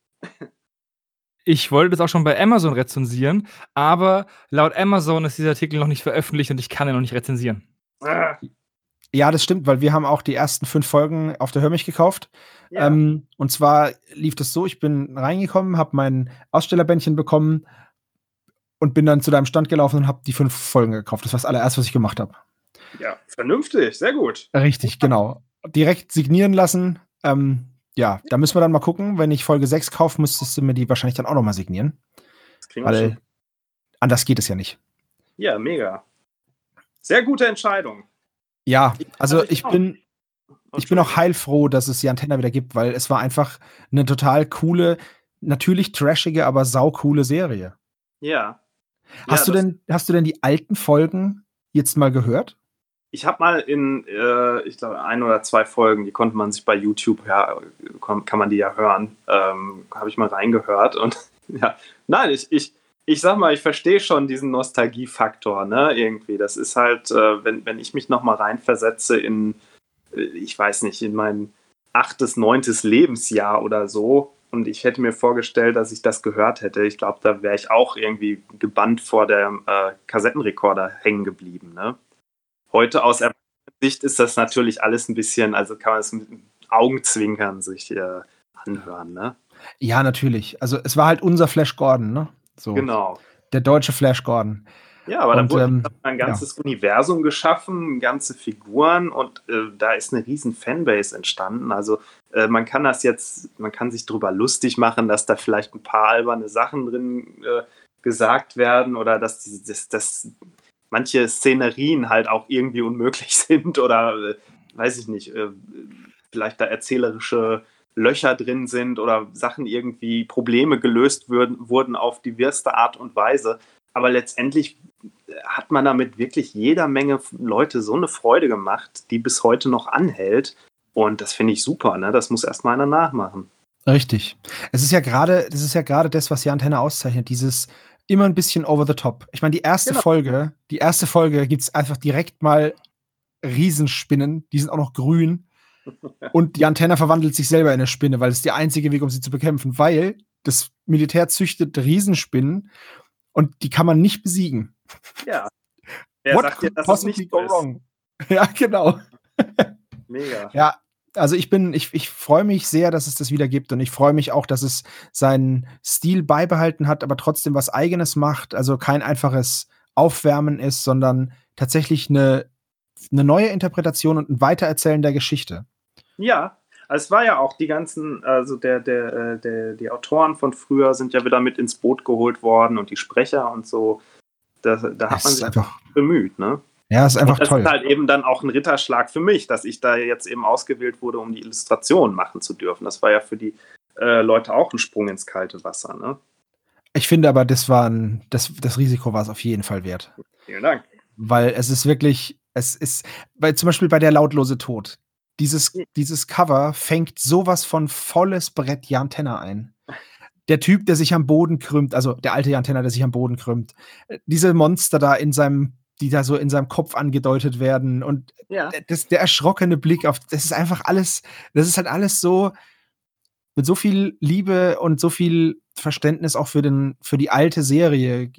Ich 1.46 1.72
wollte 1.72 1.92
das 1.92 2.02
auch 2.02 2.10
schon 2.10 2.24
bei 2.24 2.42
Amazon 2.42 2.74
rezensieren, 2.74 3.48
aber 3.76 4.26
laut 4.50 4.76
Amazon 4.76 5.24
ist 5.26 5.38
dieser 5.38 5.50
Artikel 5.50 5.80
noch 5.80 5.86
nicht 5.86 6.02
veröffentlicht 6.02 6.50
und 6.50 6.60
ich 6.60 6.70
kann 6.70 6.88
ihn 6.88 6.96
noch 6.96 7.02
nicht 7.02 7.14
rezensieren. 7.14 7.62
Ja, 9.14 9.32
das 9.32 9.44
stimmt, 9.44 9.66
weil 9.68 9.82
wir 9.82 9.94
haben 9.94 10.06
auch 10.06 10.22
die 10.22 10.36
ersten 10.36 10.66
fünf 10.66 10.86
Folgen 10.86 11.36
auf 11.38 11.52
der 11.52 11.62
Hörmich 11.62 11.86
gekauft. 11.86 12.30
Ja. 12.70 12.88
Ähm, 12.88 13.28
und 13.38 13.52
zwar 13.52 13.92
lief 14.14 14.36
das 14.36 14.52
so, 14.52 14.66
ich 14.66 14.80
bin 14.80 15.18
reingekommen, 15.18 15.78
habe 15.78 15.92
mein 15.94 16.30
Ausstellerbändchen 16.52 17.16
bekommen 17.16 17.66
und 18.80 18.94
bin 18.94 19.06
dann 19.06 19.22
zu 19.22 19.32
deinem 19.32 19.46
Stand 19.46 19.70
gelaufen 19.70 19.98
und 19.98 20.08
habe 20.08 20.22
die 20.26 20.34
fünf 20.34 20.54
Folgen 20.54 20.92
gekauft. 20.92 21.26
Das 21.26 21.34
war 21.34 21.38
das 21.38 21.46
allererste, 21.46 21.80
was 21.80 21.88
ich 21.88 21.94
gemacht 21.94 22.20
habe. 22.20 22.34
Ja, 23.00 23.18
vernünftig, 23.28 23.98
sehr 23.98 24.14
gut. 24.14 24.50
Richtig, 24.54 25.00
genau. 25.00 25.44
Direkt 25.66 26.12
signieren 26.12 26.54
lassen. 26.54 27.00
Ähm, 27.24 27.66
ja, 27.96 28.22
da 28.30 28.38
müssen 28.38 28.56
wir 28.56 28.62
dann 28.62 28.72
mal 28.72 28.80
gucken. 28.80 29.18
Wenn 29.18 29.32
ich 29.32 29.44
Folge 29.44 29.68
6 29.68 29.92
kaufe, 29.92 30.22
müsstest 30.22 30.58
du 30.58 30.62
mir 30.62 30.74
die 30.74 30.88
wahrscheinlich 30.88 31.16
dann 31.16 31.26
auch 31.26 31.34
nochmal 31.34 31.54
signieren. 31.54 31.98
Das 32.60 32.68
kriegen 32.70 32.86
wir 32.86 32.92
weil 32.92 33.10
schon. 33.10 33.18
anders 34.00 34.26
geht 34.26 34.40
es 34.40 34.48
ja 34.48 34.56
nicht. 34.56 34.80
Ja, 35.38 35.58
mega. 35.58 36.04
Sehr 37.02 37.24
gute 37.24 37.48
Entscheidung. 37.48 38.04
Ja, 38.68 38.96
also 39.18 39.46
ich 39.46 39.64
bin, 39.64 39.98
ich 40.76 40.90
bin 40.90 41.00
auch 41.00 41.16
heilfroh, 41.16 41.70
dass 41.70 41.88
es 41.88 42.02
die 42.02 42.10
Antenne 42.10 42.38
wieder 42.38 42.52
gibt, 42.52 42.76
weil 42.76 42.92
es 42.92 43.10
war 43.10 43.20
einfach 43.20 43.60
eine 43.94 44.04
total 44.04 44.46
coole, 44.46 44.98
natürlich 45.40 45.94
trashige, 45.94 46.46
aber 46.46 46.66
saukoole 46.66 47.24
Serie. 47.24 47.78
Ja. 48.20 48.60
Hast 49.30 49.48
Ja, 49.48 49.54
du 49.54 49.58
denn, 49.58 49.82
hast 49.90 50.10
du 50.10 50.14
denn 50.14 50.26
die 50.26 50.44
alten 50.44 50.76
Folgen 50.76 51.46
jetzt 51.72 51.96
mal 51.96 52.12
gehört? 52.12 52.58
Ich 53.12 53.26
habe 53.26 53.38
mal 53.40 53.60
in, 53.62 54.06
äh, 54.06 54.62
ich 54.64 54.78
glaube, 54.78 55.02
ein 55.02 55.24
oder 55.24 55.42
zwei 55.44 55.64
Folgen, 55.64 56.04
die 56.04 56.12
konnte 56.12 56.36
man 56.36 56.52
sich 56.52 56.66
bei 56.66 56.76
YouTube, 56.76 57.26
ja, 57.26 57.58
kann, 58.02 58.26
kann 58.26 58.38
man 58.38 58.50
die 58.50 58.58
ja 58.58 58.76
hören, 58.76 59.16
ähm, 59.30 59.86
habe 59.96 60.10
ich 60.10 60.18
mal 60.18 60.28
reingehört 60.28 60.98
und 60.98 61.16
ja, 61.48 61.78
nein, 62.08 62.32
ich, 62.32 62.52
ich, 62.52 62.74
ich 63.10 63.22
sag 63.22 63.38
mal, 63.38 63.54
ich 63.54 63.62
verstehe 63.62 64.02
schon 64.02 64.28
diesen 64.28 64.52
Nostalgiefaktor, 64.52 65.66
ne, 65.66 65.94
irgendwie. 65.98 66.38
Das 66.38 66.58
ist 66.58 66.76
halt, 66.76 67.10
äh, 67.10 67.44
wenn, 67.44 67.66
wenn 67.66 67.80
ich 67.80 67.94
mich 67.94 68.10
nochmal 68.10 68.36
reinversetze 68.36 69.18
in, 69.18 69.56
äh, 70.14 70.22
ich 70.22 70.60
weiß 70.60 70.84
nicht, 70.84 71.02
in 71.02 71.16
mein 71.16 71.54
achtes, 71.94 72.36
neuntes 72.36 72.84
Lebensjahr 72.84 73.64
oder 73.64 73.88
so 73.88 74.34
und 74.52 74.68
ich 74.68 74.84
hätte 74.84 75.00
mir 75.00 75.14
vorgestellt, 75.14 75.78
dass 75.78 75.94
ich 75.94 76.02
das 76.02 76.22
gehört 76.22 76.62
hätte, 76.62 76.86
ich 76.86 76.98
glaube, 76.98 77.20
da 77.24 77.42
wäre 77.42 77.56
ich 77.56 77.72
auch 77.72 77.96
irgendwie 77.96 78.44
gebannt 78.60 79.00
vor 79.00 79.26
dem 79.26 79.64
äh, 79.68 79.94
Kassettenrekorder 80.08 80.92
hängen 81.02 81.24
geblieben, 81.24 81.74
ne. 81.74 81.96
Heute 82.74 83.06
aus 83.06 83.24
Sicht 83.82 84.04
ist 84.04 84.20
das 84.20 84.36
natürlich 84.36 84.84
alles 84.84 85.08
ein 85.08 85.16
bisschen, 85.16 85.56
also 85.56 85.78
kann 85.78 85.94
man 85.94 86.00
es 86.02 86.12
mit 86.12 86.28
Augenzwinkern 86.68 87.62
sich 87.62 87.90
äh, 87.92 88.20
anhören, 88.54 89.14
ne? 89.14 89.38
Ja, 89.80 90.04
natürlich. 90.04 90.62
Also 90.62 90.78
es 90.84 90.98
war 90.98 91.08
halt 91.08 91.22
unser 91.22 91.48
Flash 91.48 91.78
Gordon, 91.78 92.12
ne? 92.12 92.28
So. 92.58 92.74
Genau. 92.74 93.20
Der 93.54 93.62
deutsche 93.62 93.92
Flash 93.92 94.24
Gordon. 94.24 94.66
Ja, 95.08 95.22
aber 95.22 95.36
dann 95.36 95.46
Und, 95.46 95.52
wurde 95.52 95.64
ähm, 95.64 95.84
ein 96.04 96.18
ganzes 96.18 96.54
Universum 96.54 97.24
geschaffen, 97.24 98.02
ganze 98.02 98.34
Figuren 98.34 99.10
und 99.10 99.42
äh, 99.48 99.72
da 99.78 99.94
ist 99.94 100.14
eine 100.14 100.26
riesen 100.28 100.54
Fanbase 100.54 101.16
entstanden. 101.16 101.72
Also 101.72 102.00
äh, 102.34 102.48
man 102.48 102.66
kann 102.66 102.84
das 102.84 103.04
jetzt, 103.04 103.58
man 103.58 103.72
kann 103.72 103.90
sich 103.90 104.06
drüber 104.06 104.32
lustig 104.34 104.78
machen, 104.78 105.08
dass 105.08 105.26
da 105.26 105.38
vielleicht 105.38 105.74
ein 105.74 105.82
paar 105.82 106.10
alberne 106.10 106.50
Sachen 106.50 106.86
drin 106.88 107.42
äh, 107.42 107.64
gesagt 108.02 108.58
werden 108.58 108.98
oder 108.98 109.18
dass, 109.18 109.40
die, 109.40 109.64
dass, 109.66 109.88
dass 109.88 110.30
manche 110.90 111.28
Szenerien 111.28 112.10
halt 112.10 112.28
auch 112.28 112.46
irgendwie 112.50 112.82
unmöglich 112.82 113.36
sind 113.38 113.80
oder 113.80 114.14
äh, 114.32 114.36
weiß 114.76 114.98
ich 114.98 115.08
nicht, 115.08 115.34
äh, 115.34 115.48
vielleicht 116.32 116.60
da 116.60 116.66
erzählerische 116.66 117.64
Löcher 117.98 118.36
drin 118.36 118.68
sind 118.68 119.00
oder 119.00 119.28
Sachen 119.34 119.66
irgendwie 119.66 120.24
Probleme 120.24 120.80
gelöst 120.80 121.30
würden, 121.30 121.58
wurden 121.60 121.96
auf 121.96 122.22
diverse 122.22 122.74
Art 122.76 122.96
und 122.96 123.16
Weise. 123.16 123.60
Aber 123.94 124.10
letztendlich 124.12 124.78
hat 125.46 125.72
man 125.72 125.86
damit 125.86 126.18
wirklich 126.18 126.54
jeder 126.54 126.88
Menge 126.88 127.20
Leute 127.32 127.82
so 127.82 127.96
eine 127.96 128.08
Freude 128.08 128.48
gemacht, 128.48 129.10
die 129.10 129.20
bis 129.20 129.44
heute 129.44 129.70
noch 129.70 129.88
anhält. 129.88 130.56
Und 130.94 131.22
das 131.22 131.34
finde 131.34 131.54
ich 131.54 131.64
super, 131.64 131.98
ne? 131.98 132.12
Das 132.12 132.30
muss 132.30 132.44
erstmal 132.44 132.76
einer 132.76 132.86
nachmachen. 132.86 133.50
Richtig. 133.88 134.38
Es 134.72 134.84
ist 134.84 134.92
ja 134.92 135.00
gerade, 135.00 135.48
das 135.50 135.62
ist 135.62 135.74
ja 135.74 135.82
gerade 135.82 136.10
das, 136.10 136.30
was 136.30 136.44
die 136.44 136.50
Antenne 136.50 136.80
auszeichnet, 136.80 137.30
dieses 137.30 137.68
immer 138.08 138.26
ein 138.26 138.36
bisschen 138.36 138.66
over 138.66 138.86
the 138.86 138.94
top. 138.94 139.28
Ich 139.32 139.42
meine, 139.42 139.52
die 139.52 139.62
erste 139.62 139.92
Genau. 139.92 140.02
Folge, 140.02 140.54
die 140.72 140.78
erste 140.78 141.08
Folge 141.08 141.48
gibt 141.48 141.64
es 141.64 141.74
einfach 141.74 141.98
direkt 141.98 142.44
mal 142.44 142.74
Riesenspinnen, 143.46 144.46
die 144.52 144.60
sind 144.60 144.70
auch 144.70 144.78
noch 144.78 144.94
grün. 144.94 145.47
Und 146.34 146.56
die 146.56 146.66
Antenne 146.66 146.98
verwandelt 146.98 147.36
sich 147.36 147.48
selber 147.48 147.70
in 147.70 147.76
eine 147.76 147.88
Spinne, 147.88 148.20
weil 148.20 148.32
es 148.32 148.42
der 148.42 148.56
einzige 148.56 148.92
Weg, 148.92 149.02
um 149.02 149.10
sie 149.10 149.22
zu 149.22 149.30
bekämpfen, 149.30 149.78
weil 149.78 150.18
das 150.44 150.72
Militär 150.86 151.28
züchtet 151.28 151.78
Riesenspinnen 151.78 152.72
und 153.34 153.62
die 153.62 153.70
kann 153.70 153.86
man 153.86 154.02
nicht 154.02 154.24
besiegen. 154.24 154.76
Ja. 155.26 155.48
Wer 156.24 156.36
What 156.36 156.44
sagt 156.44 156.62
dir, 156.64 156.72
dass 156.72 156.86
possibly 156.86 157.14
nicht 157.18 157.32
go 157.32 157.40
ist? 157.40 157.52
wrong? 157.52 157.82
Ja, 158.30 158.46
genau. 158.48 159.00
Mega. 160.08 160.50
Ja, 160.52 160.78
also 161.14 161.36
ich 161.36 161.50
bin, 161.50 161.74
ich, 161.74 161.94
ich 161.94 162.10
freue 162.10 162.44
mich 162.44 162.68
sehr, 162.68 162.90
dass 162.90 163.06
es 163.08 163.16
das 163.16 163.30
wieder 163.30 163.48
gibt 163.48 163.72
und 163.72 163.80
ich 163.80 163.92
freue 163.92 164.14
mich 164.14 164.32
auch, 164.32 164.46
dass 164.46 164.64
es 164.64 164.84
seinen 165.12 165.68
Stil 165.86 166.24
beibehalten 166.24 166.88
hat, 166.88 167.04
aber 167.04 167.16
trotzdem 167.18 167.54
was 167.54 167.70
Eigenes 167.70 168.16
macht. 168.16 168.56
Also 168.56 168.78
kein 168.78 169.02
einfaches 169.02 169.68
Aufwärmen 169.96 170.60
ist, 170.60 170.84
sondern 170.84 171.34
tatsächlich 171.56 172.10
eine, 172.10 172.50
eine 173.12 173.24
neue 173.24 173.48
Interpretation 173.48 174.18
und 174.18 174.30
ein 174.30 174.42
Weitererzählen 174.42 175.02
der 175.02 175.14
Geschichte. 175.14 175.66
Ja, 176.18 176.58
also 176.88 177.04
es 177.04 177.12
war 177.12 177.26
ja 177.26 177.38
auch 177.38 177.54
die 177.58 177.68
ganzen, 177.68 178.24
also 178.24 178.56
der, 178.56 178.80
der, 178.80 179.14
äh, 179.14 179.40
der, 179.40 179.74
die 179.74 179.92
Autoren 179.92 180.36
von 180.36 180.54
früher 180.54 180.94
sind 180.94 181.14
ja 181.14 181.24
wieder 181.26 181.40
mit 181.40 181.58
ins 181.58 181.76
Boot 181.76 182.06
geholt 182.06 182.42
worden 182.44 182.78
und 182.78 182.90
die 182.90 182.96
Sprecher 182.98 183.52
und 183.52 183.68
so. 183.68 184.02
Da, 184.62 184.76
da 184.76 185.10
hat 185.10 185.18
Das 185.18 185.24
man 185.26 185.34
sich 185.34 185.46
einfach, 185.46 185.80
bemüht, 185.94 186.40
ne? 186.40 186.60
ja, 186.90 187.06
ist 187.06 187.18
einfach 187.18 187.34
und 187.34 187.42
das 187.42 187.50
toll. 187.50 187.60
ist 187.62 187.68
halt 187.68 187.84
eben 187.84 188.08
dann 188.08 188.24
auch 188.24 188.42
ein 188.44 188.50
Ritterschlag 188.50 189.10
für 189.12 189.20
mich, 189.20 189.48
dass 189.48 189.66
ich 189.66 189.82
da 189.82 189.98
jetzt 189.98 190.26
eben 190.28 190.46
ausgewählt 190.46 191.02
wurde, 191.02 191.20
um 191.20 191.34
die 191.34 191.42
Illustration 191.42 192.16
machen 192.16 192.42
zu 192.42 192.54
dürfen. 192.54 192.86
Das 192.86 193.02
war 193.02 193.12
ja 193.12 193.20
für 193.20 193.38
die 193.38 193.54
äh, 194.00 194.22
Leute 194.22 194.54
auch 194.54 194.72
ein 194.74 194.78
Sprung 194.80 195.10
ins 195.10 195.26
kalte 195.26 195.64
Wasser, 195.64 195.96
ne? 195.96 196.18
Ich 196.94 197.08
finde 197.08 197.30
aber, 197.30 197.46
das 197.46 197.70
war 197.70 197.88
ein, 197.90 198.24
das, 198.30 198.52
das 198.60 198.78
Risiko 198.80 199.14
war 199.14 199.22
es 199.22 199.30
auf 199.30 199.42
jeden 199.42 199.62
Fall 199.64 199.84
wert. 199.84 200.12
Vielen 200.46 200.64
Dank. 200.64 200.84
weil 201.18 201.50
es 201.50 201.70
ist 201.70 201.86
wirklich, 201.86 202.40
es 202.54 202.76
ist, 202.76 203.06
bei, 203.36 203.52
zum 203.52 203.68
Beispiel 203.68 203.90
bei 203.90 204.00
der 204.00 204.12
lautlose 204.12 204.58
Tod. 204.58 204.98
Dieses, 205.40 205.78
dieses 205.96 206.28
Cover 206.28 206.74
fängt 206.74 207.20
sowas 207.20 207.64
von 207.66 207.88
volles 207.88 208.50
Brett 208.52 208.88
Jan 208.88 209.10
Tenner 209.10 209.40
ein. 209.40 209.74
Der 210.48 210.60
Typ, 210.60 210.86
der 210.86 210.96
sich 210.96 211.14
am 211.14 211.28
Boden 211.28 211.60
krümmt, 211.60 211.94
also 211.94 212.14
der 212.14 212.34
alte 212.34 212.50
Jan 212.50 212.64
Tenner, 212.64 212.82
der 212.82 212.92
sich 212.92 213.04
am 213.04 213.12
Boden 213.12 213.36
krümmt. 213.36 213.74
Äh, 214.08 214.20
Diese 214.26 214.54
Monster 214.54 214.98
da 214.98 215.14
in 215.14 215.34
seinem, 215.34 215.74
die 216.02 216.10
da 216.10 216.24
so 216.24 216.38
in 216.38 216.50
seinem 216.50 216.68
Kopf 216.70 216.96
angedeutet 216.96 217.60
werden 217.60 218.02
und 218.04 218.34
Ja. 218.50 218.70
das, 218.88 219.08
der 219.08 219.20
erschrockene 219.20 219.78
Blick 219.78 220.06
auf, 220.06 220.20
das 220.20 220.46
ist 220.46 220.54
einfach 220.54 220.82
alles, 220.86 221.22
das 221.54 221.68
ist 221.68 221.78
halt 221.78 221.88
alles 221.88 222.22
so 222.22 222.52
mit 223.56 223.66
so 223.66 223.76
viel 223.76 224.16
Liebe 224.22 224.80
und 224.80 225.00
so 225.00 225.10
viel 225.10 225.60
Verständnis 225.76 226.36
auch 226.36 226.48
für 226.48 226.62
den, 226.62 226.96
für 227.02 227.18
die 227.18 227.30
alte 227.30 227.62
Serie 227.64 228.32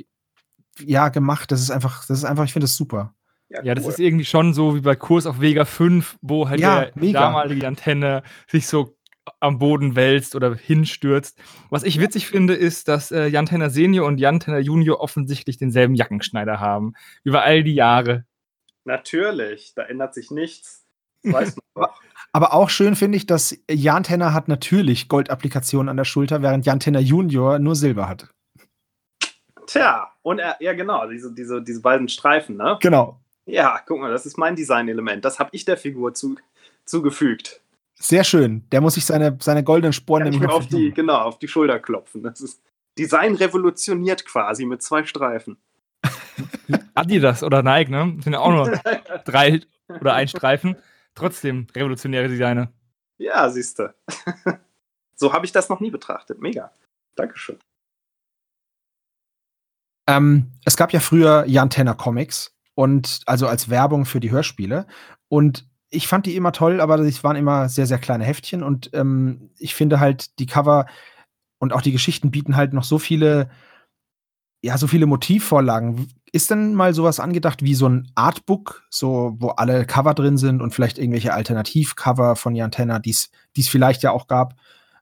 ja 0.81 1.09
gemacht. 1.09 1.51
Das 1.53 1.61
ist 1.61 1.71
einfach, 1.71 2.07
das 2.07 2.19
ist 2.19 2.25
einfach, 2.25 2.45
ich 2.45 2.53
finde 2.53 2.65
das 2.65 2.77
super. 2.77 3.15
Ja, 3.51 3.75
das 3.75 3.85
cool. 3.85 3.91
ist 3.93 3.99
irgendwie 3.99 4.25
schon 4.27 4.53
so 4.53 4.75
wie 4.77 4.81
bei 4.81 4.95
Kurs 4.95 5.25
auf 5.27 5.41
Vega 5.41 5.65
5, 5.65 6.19
wo 6.21 6.49
halt 6.49 6.61
Ja, 6.61 6.85
der 6.87 6.93
mega. 6.97 7.21
damalige 7.21 7.67
Antenne 7.67 8.23
sich 8.47 8.67
so 8.67 8.95
am 9.41 9.59
Boden 9.59 9.97
wälzt 9.97 10.35
oder 10.35 10.55
hinstürzt. 10.55 11.39
Was 11.71 11.83
ich 11.83 12.01
witzig 12.01 12.27
finde, 12.27 12.55
ist, 12.55 12.89
dass 12.89 13.11
äh, 13.11 13.27
Jan 13.27 13.47
Tenner 13.47 13.71
Senior 13.71 14.07
und 14.07 14.19
Jan 14.19 14.41
Tenner 14.41 14.59
Junior 14.59 15.01
offensichtlich 15.01 15.57
denselben 15.59 15.95
Jackenschneider 15.95 16.61
haben. 16.61 16.93
Über 17.25 17.43
all 17.43 17.63
die 17.63 17.75
Jahre. 17.75 18.25
Natürlich, 18.85 19.73
da 19.75 19.83
ändert 19.83 20.15
sich 20.15 20.31
nichts. 20.31 20.87
Weiß 21.23 21.57
man 21.57 21.65
doch. 21.89 22.01
Aber 22.33 22.53
auch 22.55 22.69
schön 22.71 22.97
finde 22.97 23.17
ich, 23.17 23.27
dass 23.27 23.57
Jan 23.71 24.03
Tenner 24.03 24.33
hat 24.35 24.49
natürlich 24.49 25.09
Goldapplikationen 25.09 25.89
an 25.89 25.97
der 25.97 26.05
Schulter, 26.05 26.43
während 26.43 26.67
Jan 26.67 26.81
Tenner 26.81 27.01
Junior 27.01 27.59
nur 27.59 27.77
Silber 27.77 28.09
hat. 28.09 28.29
Tja, 29.67 30.11
und 30.23 30.39
er, 30.39 30.57
ja 30.61 30.73
genau, 30.73 31.07
diese, 31.09 31.35
diese, 31.35 31.63
diese 31.63 31.83
beiden 31.83 32.09
Streifen, 32.09 32.57
ne? 32.57 32.79
Genau. 32.81 33.21
Ja, 33.49 33.81
guck 33.87 33.99
mal, 33.99 34.11
das 34.11 34.27
ist 34.27 34.37
mein 34.37 34.55
Designelement. 34.55 35.25
Das 35.25 35.39
habe 35.39 35.49
ich 35.53 35.65
der 35.65 35.79
Figur 35.79 36.13
zu, 36.13 36.37
zugefügt. 36.85 37.63
Sehr 37.95 38.23
schön. 38.23 38.69
Der 38.71 38.83
muss 38.83 38.95
sich 38.95 39.07
seine, 39.07 39.39
seine 39.41 39.65
goldenen 39.65 39.95
Sporen 39.95 40.27
ich 40.27 40.33
nämlich 40.33 40.51
auf 40.51 40.67
die, 40.67 40.93
genau, 40.93 41.17
auf 41.23 41.39
die 41.39 41.49
Schulter 41.49 41.79
klopfen. 41.79 42.23
Das 42.23 42.43
ist 42.43 42.63
Design 42.99 43.35
revolutioniert 43.35 44.27
quasi 44.27 44.67
mit 44.67 44.83
zwei 44.83 45.05
Streifen. 45.05 45.57
Adidas 46.95 47.43
oder 47.43 47.63
Nike, 47.63 47.91
ne? 47.91 48.13
Das 48.17 48.25
sind 48.25 48.35
ja 48.35 48.41
auch 48.41 48.51
nur 48.51 48.71
drei 49.25 49.61
oder 49.89 50.13
ein 50.13 50.29
Streifen. 50.29 50.77
Trotzdem 51.15 51.67
revolutionäre 51.75 52.29
Designer. 52.29 52.71
Ja, 53.17 53.49
siehste. 53.49 53.95
so 55.15 55.33
habe 55.33 55.47
ich 55.47 55.53
das 55.53 55.71
noch 55.71 55.81
nie 55.81 55.91
betrachtet. 55.91 56.39
Mega. 56.39 56.71
Dankeschön. 57.17 57.59
Ähm, 60.07 60.53
es 60.67 60.77
gab 60.77 60.93
ja 60.93 61.01
früher 61.01 61.45
Jan 61.47 61.71
Tenner 61.71 61.95
Comics 61.95 62.55
und 62.79 63.23
also 63.27 63.49
als 63.49 63.71
Werbung 63.71 64.05
für 64.05 64.21
die 64.21 64.31
Hörspiele. 64.31 64.87
Und 65.27 65.69
ich 65.91 66.07
fand 66.07 66.27
die 66.27 66.37
immer 66.37 66.53
toll, 66.53 66.81
aber 66.81 67.01
es 67.01 67.25
waren 67.25 67.35
immer 67.35 67.69
sehr, 67.69 67.87
sehr 67.89 67.99
kleine 67.99 68.23
Heftchen. 68.23 68.63
Und 68.63 68.91
ähm, 68.93 69.51
ich 69.59 69.75
finde 69.75 69.99
halt, 69.99 70.39
die 70.39 70.47
Cover 70.47 70.87
und 71.59 71.73
auch 71.73 71.83
die 71.83 71.91
Geschichten 71.91 72.31
bieten 72.31 72.55
halt 72.55 72.73
noch 72.75 72.85
so 72.85 73.01
viele, 73.01 73.51
ja, 74.63 74.79
so 74.79 74.87
viele 74.87 75.07
Motivvorlagen. 75.07 76.07
Ist 76.31 76.53
denn 76.53 76.73
mal 76.75 76.95
sowas 76.95 77.19
angedacht 77.19 77.65
wie 77.65 77.75
so 77.75 77.89
ein 77.89 78.13
Artbook, 78.15 78.87
so 78.91 79.35
wo 79.41 79.49
alle 79.49 79.85
Cover 79.85 80.15
drin 80.15 80.39
sind 80.39 80.63
und 80.63 80.73
vielleicht 80.73 80.99
irgendwelche 80.99 81.35
Alternativcover 81.35 82.37
von 82.37 82.55
Jan 82.55 82.71
Tenner, 82.71 83.01
die 83.01 83.11
es 83.11 83.69
vielleicht 83.69 84.05
ja 84.05 84.13
auch 84.13 84.29
gab? 84.29 84.55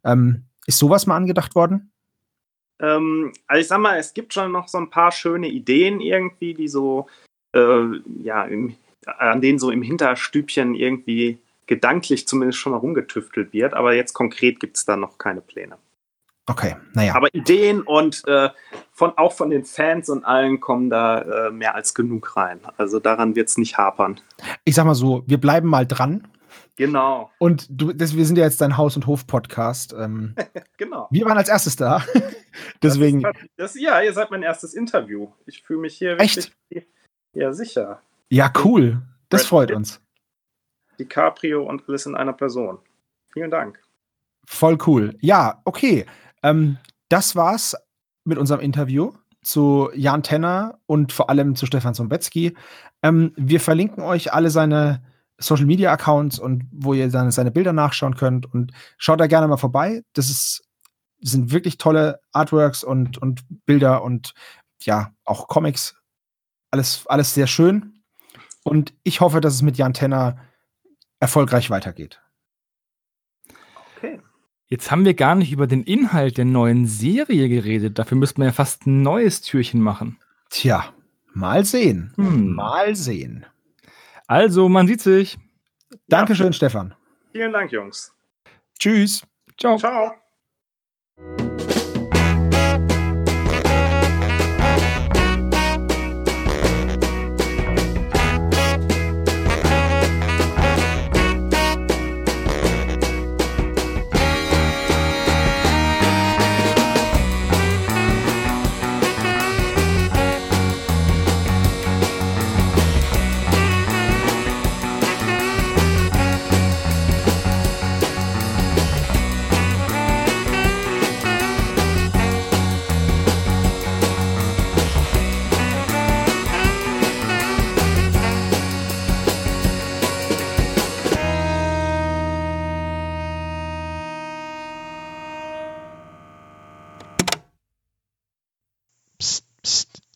Ähm, 0.03 0.47
ist 0.67 0.79
sowas 0.79 1.07
mal 1.07 1.17
angedacht 1.17 1.55
worden? 1.55 1.93
Ähm, 2.81 3.35
also 3.47 3.61
ich 3.61 3.69
sag 3.69 3.81
mal, 3.81 3.99
es 3.99 4.15
gibt 4.15 4.33
schon 4.33 4.51
noch 4.53 4.67
so 4.67 4.79
ein 4.79 4.89
paar 4.89 5.13
schöne 5.13 5.49
Ideen 5.49 6.01
irgendwie, 6.01 6.55
die 6.55 6.69
so, 6.69 7.07
äh, 7.57 8.01
ja, 8.23 8.45
im, 8.45 8.77
an 9.07 9.41
denen 9.41 9.59
so 9.59 9.71
im 9.71 9.83
Hinterstübchen 9.83 10.75
irgendwie 10.75 11.39
gedanklich 11.67 12.29
zumindest 12.29 12.59
schon 12.59 12.73
mal 12.73 12.79
rumgetüftelt 12.79 13.53
wird. 13.53 13.75
Aber 13.75 13.95
jetzt 13.95 14.13
konkret 14.13 14.61
gibt 14.61 14.77
es 14.77 14.85
da 14.85 14.97
noch 14.97 15.19
keine 15.19 15.41
Pläne. 15.41 15.77
Okay, 16.49 16.77
naja. 16.95 17.15
Aber 17.17 17.35
Ideen 17.35 17.83
und 17.83 18.23
äh, 18.29 18.51
von, 18.93 19.13
auch 19.19 19.33
von 19.33 19.51
den 19.51 19.65
Fans 19.65 20.09
und 20.09 20.25
allen 20.25 20.61
kommen 20.61 20.91
da 20.91 21.49
äh, 21.49 21.51
mehr 21.51 21.75
als 21.75 21.93
genug 21.93 22.37
rein. 22.37 22.61
Also 22.77 23.01
daran 23.01 23.35
wird 23.35 23.49
es 23.49 23.59
nicht 23.59 23.79
hapern. 23.79 24.21
ich 24.65 24.77
sag 24.77 24.87
mal 24.87 24.95
so, 24.95 25.25
wir 25.27 25.39
bleiben 25.39 25.69
mal 25.69 25.87
dran. 25.87 26.29
Genau. 26.77 27.31
Und 27.39 27.67
du, 27.71 27.93
das, 27.93 28.17
wir 28.17 28.25
sind 28.27 28.39
ja 28.39 28.45
jetzt 28.45 28.61
dein 28.61 28.77
Haus- 28.77 28.97
und 28.97 29.07
Hof-Podcast. 29.07 29.95
Ähm, 29.99 30.37
genau. 30.77 31.09
wir 31.11 31.25
waren 31.25 31.37
als 31.37 31.49
erstes 31.49 31.75
da. 31.75 32.05
Deswegen. 32.83 33.23
Das 33.23 33.37
ist, 33.37 33.51
das, 33.57 33.81
ja, 33.81 34.01
ihr 34.03 34.13
seid 34.13 34.31
mein 34.31 34.43
erstes 34.43 34.75
Interview. 34.75 35.33
Ich 35.47 35.63
fühle 35.63 35.81
mich 35.81 35.97
hier 35.97 36.21
Echt? 36.21 36.37
Richtig, 36.37 36.87
ja, 37.37 37.53
sicher. 37.53 38.01
Ja, 38.31 38.51
cool. 38.65 39.03
Das 39.29 39.43
Brad 39.43 39.49
freut 39.49 39.69
Pitt. 39.69 39.77
uns. 39.77 40.01
DiCaprio 40.99 41.63
und 41.63 41.87
alles 41.89 42.07
in 42.07 42.15
einer 42.15 42.33
Person. 42.33 42.79
Vielen 43.33 43.51
Dank. 43.51 43.79
Voll 44.47 44.79
cool. 44.87 45.15
Ja, 45.21 45.61
okay. 45.65 46.07
Ähm, 46.43 46.79
das 47.09 47.37
war's 47.37 47.77
mit 48.25 48.39
unserem 48.39 48.61
Interview 48.61 49.13
zu 49.43 49.91
Jan 49.95 50.23
Tenner 50.23 50.79
und 50.87 51.13
vor 51.13 51.29
allem 51.29 51.55
zu 51.55 51.67
Stefan 51.67 51.95
Zombetzky. 51.95 52.57
Ähm, 53.03 53.33
wir 53.37 53.61
verlinken 53.61 54.03
euch 54.03 54.33
alle 54.33 54.51
seine 54.51 55.03
Social 55.39 55.67
Media 55.67 55.93
Accounts 55.93 56.39
und 56.39 56.65
wo 56.73 56.95
ihr 56.95 57.11
seine, 57.11 57.31
seine 57.33 57.51
Bilder 57.51 57.75
nachschauen 57.75 58.17
könnt 58.17 58.53
und 58.53 58.73
schaut 58.97 59.21
da 59.21 59.27
gerne 59.27 59.47
mal 59.47 59.59
vorbei. 59.59 60.03
Das 60.15 60.31
ist, 60.31 60.63
sind 61.21 61.53
wirklich 61.53 61.77
tolle 61.77 62.21
Artworks 62.33 62.83
und, 62.83 63.19
und 63.19 63.43
Bilder 63.67 64.03
und 64.03 64.33
ja, 64.83 65.13
auch 65.25 65.49
Comics. 65.49 65.95
Alles, 66.71 67.07
alles 67.07 67.35
sehr 67.35 67.47
schön. 67.47 68.03
Und 68.65 68.93
ich 69.05 69.21
hoffe, 69.21 69.41
dass 69.41 69.55
es 69.55 69.63
mit 69.63 69.79
Jan 69.79 69.95
Tenner 69.95 70.39
erfolgreich 71.21 71.71
weitergeht. 71.71 72.21
Okay. 73.97 74.21
Jetzt 74.67 74.91
haben 74.91 75.05
wir 75.05 75.15
gar 75.15 75.35
nicht 75.35 75.53
über 75.53 75.67
den 75.67 75.85
Inhalt 75.85 76.39
der 76.39 76.45
neuen 76.45 76.87
Serie 76.87 77.49
geredet. 77.49 77.99
Dafür 77.99 78.19
müssten 78.19 78.41
wir 78.41 78.47
ja 78.47 78.53
fast 78.53 78.87
ein 78.87 79.03
neues 79.03 79.41
Türchen 79.41 79.81
machen. 79.81 80.19
Tja, 80.51 80.93
mal 81.33 81.65
sehen. 81.65 82.13
Hm. 82.17 82.55
Mal 82.55 82.97
sehen. 82.97 83.47
Also, 84.27 84.69
man 84.69 84.89
sieht 84.89 85.01
sich. 85.01 85.39
Dankeschön, 86.09 86.53
Stefan. 86.53 86.95
Vielen 87.33 87.53
Dank, 87.53 87.71
Jungs. 87.71 88.13
Tschüss. 88.79 89.25
Ciao. 89.57 89.79
Ciao. 89.79 90.26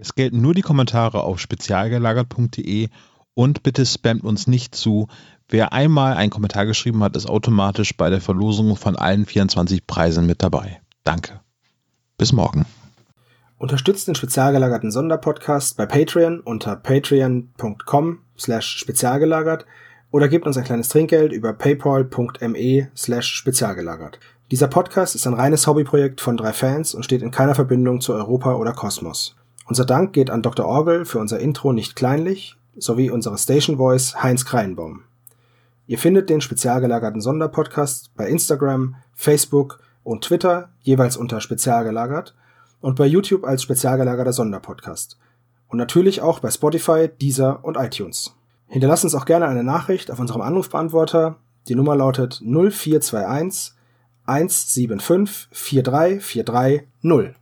Es 0.00 0.14
gelten 0.14 0.40
nur 0.40 0.54
die 0.54 0.62
Kommentare 0.62 1.24
auf 1.24 1.38
spezialgelagert.de 1.38 2.88
und 3.34 3.62
bitte 3.62 3.84
spammt 3.84 4.24
uns 4.24 4.46
nicht 4.46 4.74
zu. 4.74 5.08
Wer 5.46 5.74
einmal 5.74 6.14
einen 6.14 6.30
Kommentar 6.30 6.64
geschrieben 6.64 7.04
hat, 7.04 7.16
ist 7.16 7.28
automatisch 7.28 7.94
bei 7.98 8.08
der 8.08 8.22
Verlosung 8.22 8.76
von 8.76 8.96
allen 8.96 9.26
24 9.26 9.86
Preisen 9.86 10.24
mit 10.24 10.42
dabei. 10.42 10.80
Danke. 11.04 11.40
bis 12.16 12.32
morgen. 12.32 12.64
Unterstützt 13.58 14.08
den 14.08 14.14
spezialgelagerten 14.14 14.90
Sonderpodcast 14.90 15.76
bei 15.76 15.84
Patreon 15.84 16.40
unter 16.40 16.76
patreon.com 16.76 18.20
slash 18.38 18.78
spezialgelagert 18.78 19.66
oder 20.10 20.28
gebt 20.28 20.46
uns 20.46 20.56
ein 20.56 20.64
kleines 20.64 20.88
Trinkgeld 20.88 21.32
über 21.32 21.52
paypal.me 21.52 22.90
slash 22.96 23.34
spezialgelagert. 23.34 24.18
Dieser 24.50 24.68
Podcast 24.68 25.14
ist 25.14 25.26
ein 25.26 25.34
reines 25.34 25.66
Hobbyprojekt 25.66 26.22
von 26.22 26.38
drei 26.38 26.54
Fans 26.54 26.94
und 26.94 27.04
steht 27.04 27.20
in 27.20 27.30
keiner 27.30 27.54
Verbindung 27.54 28.00
zu 28.00 28.14
Europa 28.14 28.54
oder 28.54 28.72
Kosmos. 28.72 29.36
Unser 29.70 29.84
Dank 29.84 30.12
geht 30.12 30.30
an 30.30 30.42
Dr. 30.42 30.66
Orgel 30.66 31.04
für 31.04 31.20
unser 31.20 31.38
Intro 31.38 31.72
nicht 31.72 31.94
kleinlich 31.94 32.56
sowie 32.76 33.08
unsere 33.08 33.38
Station 33.38 33.76
Voice 33.76 34.20
Heinz 34.20 34.44
Kreinbaum. 34.44 35.04
Ihr 35.86 35.96
findet 35.96 36.28
den 36.28 36.40
spezialgelagerten 36.40 37.20
Sonderpodcast 37.20 38.10
bei 38.16 38.28
Instagram, 38.28 38.96
Facebook 39.14 39.78
und 40.02 40.24
Twitter 40.24 40.70
jeweils 40.80 41.16
unter 41.16 41.40
spezialgelagert 41.40 42.34
und 42.80 42.96
bei 42.96 43.06
YouTube 43.06 43.44
als 43.44 43.62
spezialgelagerter 43.62 44.32
Sonderpodcast. 44.32 45.20
Und 45.68 45.78
natürlich 45.78 46.20
auch 46.20 46.40
bei 46.40 46.50
Spotify, 46.50 47.08
Deezer 47.22 47.64
und 47.64 47.76
iTunes. 47.76 48.34
Hinterlasst 48.66 49.04
uns 49.04 49.14
auch 49.14 49.24
gerne 49.24 49.46
eine 49.46 49.62
Nachricht 49.62 50.10
auf 50.10 50.18
unserem 50.18 50.40
Anrufbeantworter. 50.40 51.36
Die 51.68 51.76
Nummer 51.76 51.94
lautet 51.94 52.42
0421 52.42 53.74
175 54.26 55.46
4343 55.52 56.88
0. 57.02 57.36